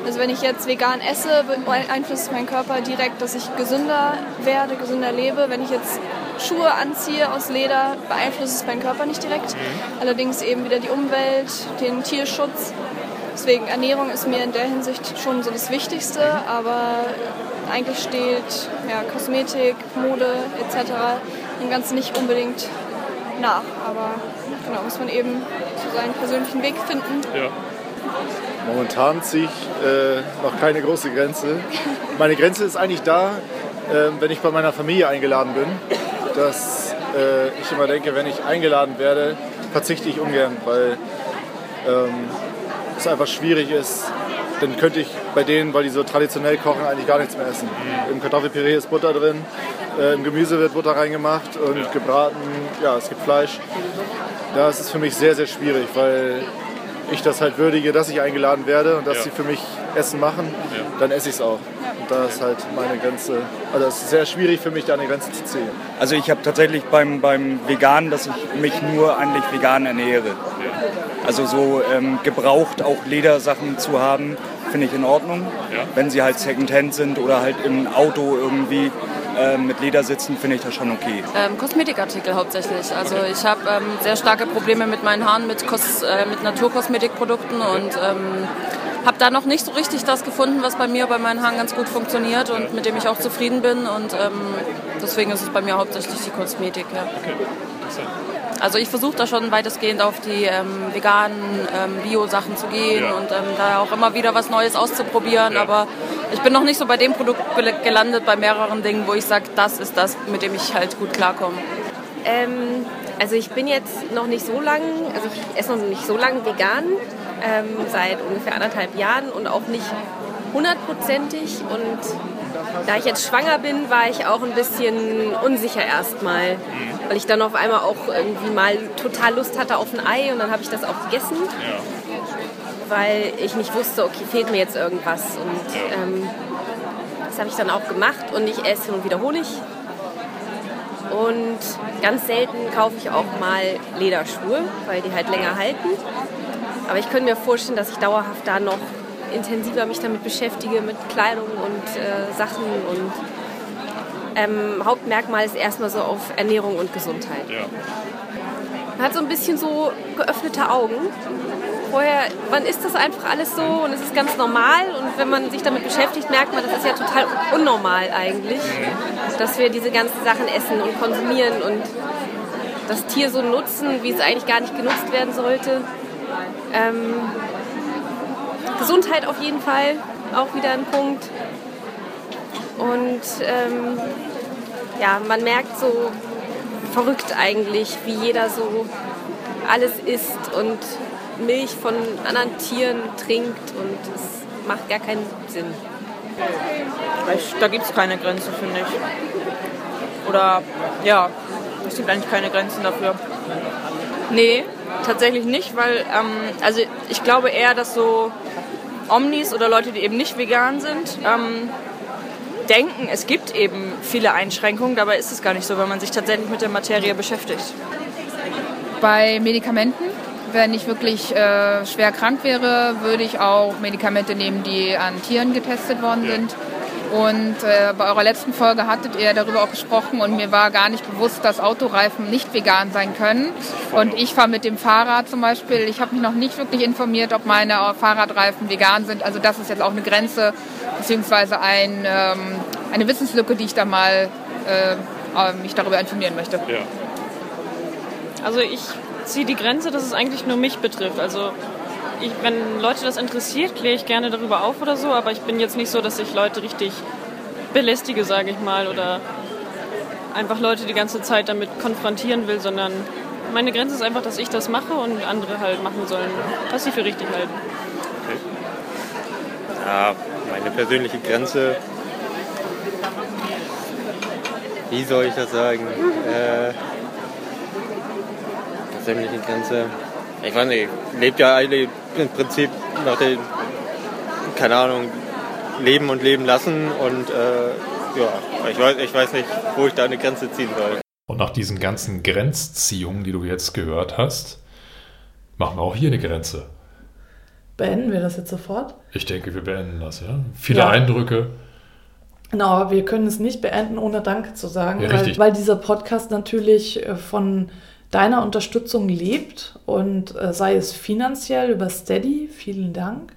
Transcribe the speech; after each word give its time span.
Also 0.06 0.20
wenn 0.20 0.30
ich 0.30 0.41
jetzt 0.41 0.68
vegan 0.68 1.02
esse, 1.02 1.43
beeinflusst 1.66 2.32
mein 2.32 2.45
Körper 2.45 2.82
direkt, 2.82 3.22
dass 3.22 3.36
ich 3.36 3.56
gesünder 3.56 4.14
werde, 4.43 4.76
gesünder 4.76 5.12
lebe. 5.12 5.45
Wenn 5.50 5.64
ich 5.64 5.70
jetzt 5.70 6.00
Schuhe 6.40 6.72
anziehe 6.72 7.32
aus 7.32 7.50
Leder, 7.50 7.96
beeinflusst 8.08 8.56
es 8.56 8.66
meinen 8.66 8.82
Körper 8.82 9.06
nicht 9.06 9.24
direkt. 9.24 9.54
Mhm. 9.54 10.02
Allerdings 10.02 10.42
eben 10.42 10.66
wieder 10.66 10.80
die 10.80 10.90
Umwelt, 10.90 11.52
den 11.82 12.04
Tierschutz. 12.04 12.74
Deswegen 13.34 13.68
Ernährung 13.68 14.10
ist 14.10 14.28
mir 14.28 14.44
in 14.44 14.52
der 14.52 14.64
Hinsicht 14.64 15.20
schon 15.20 15.44
so 15.44 15.52
das 15.52 15.70
Wichtigste, 15.70 16.22
aber 16.48 17.06
eigentlich 17.72 18.00
steht 18.00 18.70
ja, 18.90 19.04
Kosmetik, 19.14 19.76
Mode 19.96 20.34
etc. 20.60 20.92
dem 21.62 21.70
Ganzen 21.70 21.96
nicht 21.96 22.18
unbedingt 22.18 22.68
nach. 23.40 23.62
Aber 23.88 24.16
genau, 24.66 24.82
muss 24.82 24.98
man 24.98 25.10
eben 25.10 25.44
so 25.76 25.96
seinen 25.96 26.14
persönlichen 26.14 26.64
Weg 26.64 26.76
finden. 26.88 27.22
Ja. 27.36 27.50
Momentan 28.74 29.22
ziehe 29.22 29.46
ich 29.46 29.88
äh, 29.88 30.22
noch 30.44 30.60
keine 30.60 30.82
große 30.82 31.12
Grenze. 31.12 31.60
Meine 32.18 32.36
Grenze 32.36 32.64
ist 32.64 32.76
eigentlich 32.76 33.04
da, 33.04 33.32
äh, 33.92 34.10
wenn 34.20 34.32
ich 34.32 34.40
bei 34.40 34.50
meiner 34.50 34.74
Familie 34.74 35.08
eingeladen 35.08 35.54
bin 35.54 35.68
dass 36.38 36.94
äh, 37.18 37.48
ich 37.60 37.72
immer 37.72 37.88
denke, 37.88 38.16
wenn 38.16 38.28
ich 38.28 38.44
eingeladen 38.44 39.00
werde, 39.00 39.36
verzichte 39.74 40.08
ich 40.08 40.20
ungern, 40.20 40.56
weil 40.66 40.98
ähm, 41.88 42.30
es 42.98 43.08
einfach 43.08 43.28
schwierig 43.28 43.72
ist. 43.72 44.04
Dann 44.62 44.78
könnte 44.78 45.00
ich 45.00 45.08
bei 45.36 45.44
denen, 45.44 45.74
weil 45.74 45.84
die 45.84 45.90
so 45.90 46.04
traditionell 46.04 46.58
kochen, 46.58 46.86
eigentlich 46.86 47.08
gar 47.08 47.20
nichts 47.20 47.36
mehr 47.38 47.48
essen. 47.48 47.68
Mhm. 47.68 48.14
Im 48.14 48.22
Kartoffelpüree 48.22 48.76
ist 48.76 48.90
Butter 48.90 49.14
drin, 49.14 49.44
äh, 50.00 50.14
im 50.14 50.24
Gemüse 50.24 50.60
wird 50.60 50.74
Butter 50.74 50.96
reingemacht 50.96 51.58
und 51.58 51.78
ja. 51.78 51.90
gebraten, 51.92 52.38
ja, 52.84 52.98
es 52.98 53.10
gibt 53.10 53.22
Fleisch. 53.24 53.60
Da 54.56 54.70
ist 54.70 54.80
es 54.80 54.92
für 54.92 55.00
mich 55.00 55.16
sehr, 55.16 55.36
sehr 55.36 55.48
schwierig, 55.48 55.88
weil 55.96 56.44
ich 57.12 57.22
das 57.22 57.42
halt 57.42 57.58
würdige, 57.58 57.92
dass 57.92 58.10
ich 58.10 58.22
eingeladen 58.22 58.68
werde 58.68 58.98
und 58.98 59.08
dass 59.08 59.18
ja. 59.18 59.24
sie 59.24 59.30
für 59.32 59.44
mich 59.44 59.60
Essen 59.96 60.20
machen, 60.20 60.54
ja. 60.72 60.84
dann 61.00 61.12
esse 61.12 61.30
ich 61.30 61.36
es 61.36 61.42
auch. 61.42 61.60
Und 62.00 62.10
da 62.10 62.26
ist 62.26 62.42
halt 62.42 62.58
meine 62.76 62.98
Grenze. 63.00 63.42
Also 63.74 63.88
es 63.88 63.96
ist 63.96 64.10
sehr 64.10 64.26
schwierig 64.26 64.60
für 64.60 64.72
mich, 64.72 64.86
da 64.86 64.94
eine 64.94 65.08
Grenze 65.08 65.32
zu 65.32 65.44
ziehen. 65.44 65.70
Also 66.00 66.16
ich 66.16 66.30
habe 66.30 66.42
tatsächlich 66.42 66.84
beim, 66.86 67.22
beim 67.22 67.60
Veganen, 67.68 68.12
dass 68.12 68.28
ich 68.28 68.62
mich 68.62 68.74
nur 68.82 69.18
eigentlich 69.18 69.44
vegan 69.52 69.86
ernähre. 69.86 70.36
Also 71.26 71.46
so 71.46 71.82
ähm, 71.94 72.20
gebraucht 72.24 72.82
auch 72.82 73.06
Ledersachen 73.06 73.78
zu 73.78 74.00
haben, 74.00 74.38
finde 74.72 74.88
ich 74.88 74.94
in 74.94 75.04
Ordnung. 75.04 75.46
Ja. 75.72 75.84
Wenn 75.96 76.10
sie 76.10 76.22
halt 76.22 76.40
Secondhand 76.40 76.94
sind 76.94 77.20
oder 77.20 77.42
halt 77.42 77.58
im 77.66 77.88
Auto 77.88 78.38
irgendwie 78.38 78.92
äh, 79.38 79.58
mit 79.58 79.80
Leder 79.82 80.04
sitzen, 80.04 80.38
finde 80.38 80.56
ich 80.56 80.62
das 80.62 80.74
schon 80.74 80.92
okay. 80.92 81.24
Ähm, 81.36 81.58
Kosmetikartikel 81.58 82.34
hauptsächlich. 82.34 82.96
Also 82.96 83.16
ich 83.32 83.46
habe 83.46 83.62
ähm, 83.70 83.84
sehr 84.02 84.16
starke 84.16 84.46
Probleme 84.46 84.88
mit 84.88 85.04
meinen 85.04 85.26
Haaren, 85.26 85.48
mit, 85.48 85.68
Kos 85.68 86.02
äh, 86.02 86.26
mit 86.26 86.44
Naturkosmetikprodukten 86.44 87.62
und 87.62 87.92
ähm, 88.02 88.48
habe 89.08 89.18
da 89.20 89.32
noch 89.32 89.45
nicht 89.45 89.66
so 89.66 89.72
richtig 89.72 90.03
das 90.03 90.26
gefunden, 90.26 90.62
was 90.62 90.76
bei 90.76 90.88
mir 90.88 91.08
bei 91.08 91.18
meinen 91.18 91.41
Haaren 91.41 91.55
ganz 91.55 91.74
gut 91.74 91.88
funktioniert 91.88 92.49
und 92.49 92.74
mit 92.74 92.86
dem 92.86 92.97
ich 92.97 93.08
auch 93.08 93.18
zufrieden 93.18 93.62
bin. 93.62 93.88
Und 93.88 94.14
ähm, 94.14 94.53
deswegen 95.01 95.32
ist 95.32 95.41
es 95.41 95.49
bei 95.49 95.62
mir 95.62 95.78
hauptsächlich 95.78 96.20
die 96.26 96.30
Kosmetik. 96.30 96.86
Ja. 96.93 97.03
Okay. 97.03 97.34
Also 98.60 98.80
ich 98.80 98.89
versuche 98.89 99.16
da 99.16 99.26
schon 99.26 99.49
weitestgehend 99.49 100.01
auf 100.01 100.20
die 100.20 100.43
ähm, 100.43 100.93
veganen 100.93 101.38
ähm, 101.74 102.01
Bio-Sachen 102.03 102.58
zu 102.58 102.68
gehen 102.68 103.03
ja. 103.05 103.14
und 103.14 103.32
ähm, 103.32 103.55
da 103.55 103.80
auch 103.80 103.91
immer 103.93 104.14
wieder 104.14 104.36
was 104.36 104.49
Neues 104.49 104.76
auszuprobieren. 104.76 105.53
Ja. 105.53 105.62
Aber 105.62 105.88
ich 106.34 106.41
bin 106.41 106.51
noch 106.51 106.64
nicht 106.64 106.78
so 106.78 106.86
bei 106.86 106.97
dem 106.97 107.14
Produkt 107.14 107.39
gelandet, 107.84 108.26
bei 108.26 108.36
mehreren 108.36 108.84
Dingen, 108.84 109.03
wo 109.08 109.14
ich 109.14 109.24
sage, 109.24 109.45
das 109.55 109.80
ist 109.80 109.95
das, 109.95 110.18
mit 110.30 110.41
dem 110.41 110.53
ich 110.53 110.74
halt 110.74 110.99
gut 110.99 111.14
klarkomme. 111.14 111.58
Also 113.20 113.36
ich 113.36 113.49
bin 113.49 113.68
jetzt 113.68 114.11
noch 114.13 114.28
nicht 114.28 114.45
so 114.45 114.61
lang, 114.61 114.82
also 115.15 115.28
ich 115.34 115.59
esse 115.59 115.76
noch 115.76 115.88
nicht 115.88 116.05
so 116.05 116.18
lange 116.18 116.45
vegan, 116.45 116.86
ähm, 117.43 117.65
seit 117.91 118.20
ungefähr 118.22 118.53
anderthalb 118.53 118.95
Jahren 118.97 119.30
und 119.30 119.47
auch 119.47 119.68
nicht 119.68 119.86
hundertprozentig. 120.53 121.61
Und 121.61 122.86
da 122.86 122.97
ich 122.97 123.05
jetzt 123.05 123.28
schwanger 123.28 123.57
bin, 123.59 123.89
war 123.89 124.09
ich 124.09 124.26
auch 124.26 124.43
ein 124.43 124.53
bisschen 124.53 125.34
unsicher 125.43 125.84
erstmal, 125.84 126.57
weil 127.07 127.18
ich 127.18 127.26
dann 127.26 127.41
auf 127.41 127.55
einmal 127.55 127.80
auch 127.80 128.07
irgendwie 128.07 128.51
mal 128.51 128.78
total 129.01 129.36
Lust 129.36 129.57
hatte 129.57 129.78
auf 129.78 129.93
ein 129.93 130.05
Ei 130.05 130.32
und 130.32 130.39
dann 130.39 130.51
habe 130.51 130.61
ich 130.61 130.70
das 130.70 130.84
auch 130.84 131.05
gegessen. 131.05 131.38
Weil 132.89 133.34
ich 133.43 133.55
nicht 133.55 133.74
wusste, 133.76 134.05
okay, 134.05 134.24
fehlt 134.32 134.49
mir 134.49 134.57
jetzt 134.57 134.76
irgendwas. 134.76 135.22
Und 135.36 135.76
ähm, 135.93 136.30
das 137.28 137.39
habe 137.39 137.49
ich 137.49 137.55
dann 137.55 137.70
auch 137.70 137.86
gemacht 137.88 138.34
und 138.34 138.47
ich 138.47 138.63
esse 138.65 138.91
und 138.93 139.03
wieder 139.03 139.20
Honig. 139.20 139.45
Und 141.18 141.57
ganz 142.01 142.28
selten 142.28 142.57
kaufe 142.76 142.95
ich 142.97 143.09
auch 143.09 143.26
mal 143.39 143.63
Lederschuhe, 143.97 144.61
weil 144.86 145.01
die 145.01 145.11
halt 145.11 145.30
länger 145.30 145.57
halten. 145.57 145.89
Aber 146.88 146.99
ich 146.99 147.09
könnte 147.09 147.26
mir 147.26 147.36
vorstellen, 147.36 147.76
dass 147.76 147.89
ich 147.89 147.97
dauerhaft 147.97 148.45
da 148.45 148.59
noch 148.59 148.78
intensiver 149.34 149.86
mich 149.86 149.99
damit 149.99 150.24
beschäftige, 150.24 150.82
mit 150.82 150.95
Kleidung 151.09 151.47
und 151.47 152.01
äh, 152.01 152.32
Sachen. 152.38 152.63
Und 152.63 153.11
ähm, 154.36 154.86
Hauptmerkmal 154.86 155.45
ist 155.45 155.55
erstmal 155.55 155.89
so 155.89 155.99
auf 155.99 156.32
Ernährung 156.36 156.78
und 156.78 156.93
Gesundheit. 156.93 157.49
Ja. 157.49 157.65
Man 158.97 159.05
hat 159.05 159.13
so 159.13 159.20
ein 159.20 159.28
bisschen 159.28 159.57
so 159.57 159.91
geöffnete 160.15 160.70
Augen. 160.70 160.95
Vorher, 161.92 162.26
wann 162.50 162.66
ist 162.66 162.84
das 162.84 162.96
einfach 162.96 163.30
alles 163.30 163.56
so 163.56 163.64
und 163.64 163.94
es 163.94 164.02
ist 164.02 164.14
ganz 164.14 164.36
normal 164.38 164.86
und 165.00 165.18
wenn 165.18 165.30
man 165.30 165.50
sich 165.52 165.62
damit 165.62 165.84
beschäftigt, 165.84 166.30
merkt 166.30 166.54
man, 166.54 166.64
das 166.64 166.78
ist 166.78 166.86
ja 166.86 166.94
total 166.94 167.26
unnormal 167.56 168.10
eigentlich, 168.16 168.60
dass 169.38 169.58
wir 169.58 169.70
diese 169.70 169.92
ganzen 169.92 170.24
Sachen 170.24 170.48
essen 170.48 170.82
und 170.82 171.00
konsumieren 171.00 171.62
und 171.62 171.82
das 172.88 173.06
Tier 173.06 173.30
so 173.30 173.42
nutzen, 173.42 174.04
wie 174.04 174.12
es 174.12 174.20
eigentlich 174.20 174.46
gar 174.46 174.60
nicht 174.60 174.76
genutzt 174.76 175.12
werden 175.12 175.34
sollte. 175.34 175.82
Ähm, 176.74 177.16
Gesundheit 178.80 179.26
auf 179.26 179.42
jeden 179.42 179.62
Fall, 179.62 179.96
auch 180.36 180.54
wieder 180.56 180.72
ein 180.72 180.86
Punkt. 180.86 181.26
Und 182.78 183.22
ähm, 183.42 184.00
ja, 185.00 185.20
man 185.28 185.44
merkt 185.44 185.80
so 185.80 186.12
verrückt 186.94 187.36
eigentlich, 187.38 187.98
wie 188.06 188.14
jeder 188.14 188.50
so 188.50 188.86
alles 189.70 189.92
isst 190.06 190.54
und 190.54 190.78
Milch 191.46 191.72
von 191.72 191.94
anderen 192.28 192.58
Tieren 192.58 193.02
trinkt 193.26 193.72
und 193.72 194.16
es 194.16 194.68
macht 194.68 194.88
gar 194.90 195.00
keinen 195.00 195.26
Sinn. 195.48 195.66
Da 197.60 197.68
gibt 197.68 197.86
es 197.86 197.94
keine 197.94 198.18
Grenze, 198.18 198.52
finde 198.52 198.80
ich. 198.82 200.30
Oder 200.30 200.62
ja, 201.04 201.30
es 201.88 201.96
gibt 201.96 202.10
eigentlich 202.10 202.30
keine 202.30 202.50
Grenzen 202.50 202.84
dafür. 202.84 203.16
Nee, 204.32 204.66
tatsächlich 205.06 205.46
nicht, 205.46 205.76
weil 205.76 206.06
ähm, 206.14 206.32
also 206.62 206.82
ich 207.10 207.24
glaube 207.24 207.50
eher, 207.50 207.74
dass 207.74 207.94
so 207.94 208.32
Omnis 209.10 209.54
oder 209.54 209.70
Leute, 209.70 209.92
die 209.92 210.02
eben 210.02 210.18
nicht 210.18 210.38
vegan 210.38 210.82
sind, 210.82 211.18
ähm, 211.26 211.70
denken, 212.68 213.08
es 213.12 213.26
gibt 213.26 213.56
eben 213.56 213.94
viele 214.02 214.34
Einschränkungen. 214.34 214.96
Dabei 214.96 215.18
ist 215.18 215.32
es 215.32 215.42
gar 215.42 215.54
nicht 215.54 215.66
so, 215.66 215.78
wenn 215.78 215.88
man 215.88 216.00
sich 216.00 216.12
tatsächlich 216.12 216.50
mit 216.50 216.62
der 216.62 216.70
Materie 216.70 217.14
beschäftigt. 217.16 217.74
Bei 219.00 219.40
Medikamenten, 219.40 220.04
wenn 220.58 220.74
ich 220.74 220.88
wirklich 220.88 221.34
äh, 221.36 221.86
schwer 221.86 222.12
krank 222.12 222.43
wäre, 222.43 222.95
würde 223.01 223.24
ich 223.24 223.39
auch 223.39 223.76
Medikamente 223.80 224.36
nehmen, 224.36 224.64
die 224.64 224.97
an 224.97 225.22
Tieren 225.22 225.53
getestet 225.53 226.01
worden 226.01 226.26
sind. 226.28 226.55
Und 227.12 227.55
äh, 227.64 227.93
bei 227.97 228.10
eurer 228.10 228.24
letzten 228.24 228.51
Folge 228.51 228.86
hattet 228.86 229.18
ihr 229.18 229.34
darüber 229.34 229.64
auch 229.64 229.70
gesprochen 229.70 230.20
und 230.20 230.36
mir 230.36 230.51
war 230.51 230.72
gar 230.72 230.89
nicht 230.89 231.10
bewusst, 231.10 231.45
dass 231.45 231.62
Autoreifen 231.62 232.30
nicht 232.30 232.53
vegan 232.53 232.91
sein 232.91 233.16
können. 233.16 233.53
Und 233.93 234.14
ich 234.16 234.34
fahre 234.34 234.49
mit 234.49 234.66
dem 234.66 234.78
Fahrrad 234.78 235.30
zum 235.30 235.39
Beispiel. 235.39 235.88
Ich 235.88 236.01
habe 236.01 236.14
mich 236.14 236.22
noch 236.22 236.34
nicht 236.34 236.58
wirklich 236.58 236.84
informiert, 236.84 237.32
ob 237.32 237.45
meine 237.45 237.93
Fahrradreifen 237.97 238.70
vegan 238.70 239.05
sind. 239.05 239.24
Also 239.24 239.39
das 239.39 239.58
ist 239.60 239.70
jetzt 239.70 239.82
auch 239.82 239.91
eine 239.91 240.01
Grenze 240.01 240.53
beziehungsweise 240.97 241.62
ein, 241.62 242.05
ähm, 242.05 242.39
eine 242.91 243.08
Wissenslücke, 243.08 243.55
die 243.55 243.66
ich 243.66 243.74
da 243.74 243.86
mal 243.86 244.30
äh, 244.68 245.53
mich 245.62 245.76
darüber 245.76 245.99
informieren 245.99 246.36
möchte. 246.36 246.58
Ja. 246.58 246.80
Also 248.43 248.60
ich 248.60 248.82
ziehe 249.28 249.45
die 249.45 249.55
Grenze, 249.55 249.91
dass 249.91 250.03
es 250.03 250.13
eigentlich 250.13 250.45
nur 250.45 250.57
mich 250.57 250.78
betrifft. 250.78 251.19
Also 251.19 251.51
ich, 252.21 252.32
wenn 252.41 252.82
Leute 252.82 253.05
das 253.05 253.17
interessiert, 253.17 253.75
kläre 253.75 253.95
ich 253.95 254.05
gerne 254.05 254.32
darüber 254.32 254.63
auf 254.63 254.82
oder 254.82 254.97
so, 254.97 255.09
aber 255.09 255.32
ich 255.32 255.41
bin 255.41 255.59
jetzt 255.59 255.78
nicht 255.78 255.91
so, 255.91 256.01
dass 256.01 256.17
ich 256.19 256.34
Leute 256.34 256.63
richtig 256.63 256.91
belästige, 257.73 258.23
sage 258.23 258.51
ich 258.51 258.59
mal, 258.59 258.88
oder 258.88 259.19
einfach 260.34 260.59
Leute 260.59 260.86
die 260.86 260.93
ganze 260.93 261.21
Zeit 261.21 261.49
damit 261.49 261.69
konfrontieren 261.80 262.47
will, 262.47 262.59
sondern 262.59 262.91
meine 263.53 263.71
Grenze 263.71 263.95
ist 263.95 264.01
einfach, 264.01 264.21
dass 264.21 264.38
ich 264.38 264.49
das 264.49 264.69
mache 264.69 264.93
und 264.93 265.23
andere 265.25 265.59
halt 265.59 265.84
machen 265.84 266.07
sollen, 266.07 266.30
was 266.71 266.84
sie 266.84 266.91
für 266.91 267.03
richtig 267.03 267.28
halten. 267.28 267.53
Okay. 268.23 268.38
Ja, 269.86 270.15
meine 270.51 270.71
persönliche 270.71 271.19
Grenze, 271.19 271.75
wie 274.89 275.03
soll 275.03 275.25
ich 275.25 275.34
das 275.34 275.51
sagen? 275.51 275.88
Äh, 276.28 276.73
persönliche 279.08 279.39
Grenze, 279.39 279.86
ich 280.43 280.53
weiß 280.53 280.68
nicht, 280.68 280.89
lebt 281.18 281.39
ja 281.39 281.55
alle 281.55 281.84
im 281.84 282.28
Prinzip 282.36 282.70
nach 283.05 283.18
den, 283.18 283.39
keine 284.58 284.76
Ahnung, 284.76 285.05
leben 285.82 286.10
und 286.10 286.22
leben 286.22 286.45
lassen 286.45 286.89
und 286.91 287.30
äh, 287.30 287.70
ja, 288.20 288.70
ich 288.70 288.78
weiß, 288.78 288.97
ich 288.97 289.14
weiß 289.14 289.32
nicht, 289.32 289.45
wo 289.78 289.88
ich 289.88 289.93
da 289.93 290.03
eine 290.03 290.18
Grenze 290.18 290.51
ziehen 290.51 290.70
soll. 290.78 290.99
Und 291.26 291.38
nach 291.38 291.51
diesen 291.51 291.80
ganzen 291.80 292.22
Grenzziehungen, 292.22 293.24
die 293.24 293.32
du 293.32 293.45
jetzt 293.45 293.74
gehört 293.74 294.18
hast, 294.18 294.62
machen 295.58 295.78
wir 295.78 295.84
auch 295.84 295.95
hier 295.95 296.10
eine 296.10 296.20
Grenze. 296.20 296.66
Beenden 297.78 298.12
wir 298.12 298.20
das 298.20 298.36
jetzt 298.36 298.49
sofort? 298.49 298.95
Ich 299.14 299.26
denke, 299.26 299.53
wir 299.53 299.64
beenden 299.64 300.01
das, 300.01 300.20
ja. 300.20 300.39
Viele 300.53 300.80
ja. 300.80 300.89
Eindrücke. 300.89 301.51
Genau, 302.51 302.68
aber 302.68 302.91
wir 302.91 303.05
können 303.05 303.28
es 303.28 303.39
nicht 303.39 303.62
beenden, 303.62 303.97
ohne 303.97 304.22
Danke 304.22 304.53
zu 304.53 304.68
sagen, 304.68 305.01
ja, 305.01 305.12
weil, 305.14 305.38
weil, 305.38 305.53
dieser 305.53 305.76
Podcast 305.78 306.32
natürlich 306.32 307.05
äh, 307.05 307.16
von 307.16 307.70
deiner 308.12 308.43
Unterstützung 308.43 309.10
lebt 309.10 309.80
und 309.86 310.36
äh, 310.36 310.53
sei 310.53 310.76
es 310.76 310.91
finanziell 310.93 311.72
über 311.72 311.89
Steady, 311.89 312.47
vielen 312.47 312.93
Dank, 312.93 313.34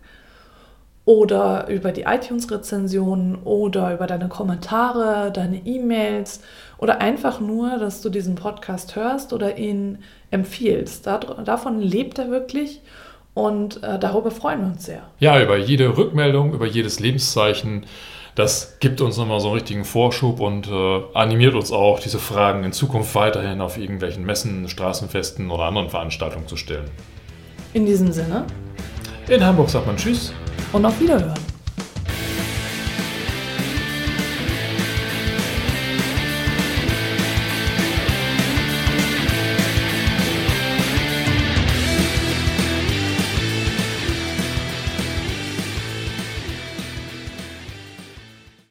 oder 1.04 1.66
über 1.68 1.92
die 1.92 2.02
iTunes-Rezensionen 2.02 3.36
oder 3.42 3.92
über 3.92 4.06
deine 4.06 4.28
Kommentare, 4.28 5.32
deine 5.32 5.66
E-Mails 5.66 6.40
oder 6.78 7.00
einfach 7.00 7.40
nur, 7.40 7.78
dass 7.78 8.00
du 8.00 8.10
diesen 8.10 8.36
Podcast 8.36 8.94
hörst 8.94 9.32
oder 9.32 9.58
ihn 9.58 9.98
empfiehlst. 10.30 11.06
davon 11.06 11.80
lebt 11.80 12.18
er 12.18 12.30
wirklich 12.30 12.80
und 13.34 13.82
äh, 13.82 13.98
darüber 13.98 14.30
freuen 14.30 14.60
wir 14.60 14.66
uns 14.68 14.84
sehr. 14.84 15.02
Ja, 15.18 15.42
über 15.42 15.56
jede 15.56 15.96
Rückmeldung, 15.96 16.52
über 16.52 16.66
jedes 16.66 17.00
Lebenszeichen 17.00 17.86
das 18.40 18.78
gibt 18.80 19.02
uns 19.02 19.18
nochmal 19.18 19.38
so 19.38 19.48
einen 19.48 19.56
richtigen 19.56 19.84
Vorschub 19.84 20.40
und 20.40 20.66
äh, 20.66 21.00
animiert 21.12 21.54
uns 21.54 21.70
auch, 21.70 22.00
diese 22.00 22.18
Fragen 22.18 22.64
in 22.64 22.72
Zukunft 22.72 23.14
weiterhin 23.14 23.60
auf 23.60 23.76
irgendwelchen 23.76 24.24
Messen, 24.24 24.68
Straßenfesten 24.68 25.50
oder 25.50 25.64
anderen 25.64 25.90
Veranstaltungen 25.90 26.48
zu 26.48 26.56
stellen. 26.56 26.90
In 27.74 27.84
diesem 27.84 28.10
Sinne. 28.12 28.46
In 29.28 29.44
Hamburg 29.44 29.68
sagt 29.68 29.86
man 29.86 29.96
Tschüss. 29.96 30.32
Und 30.72 30.86
auf 30.86 30.98
Wiederhören. 31.00 31.49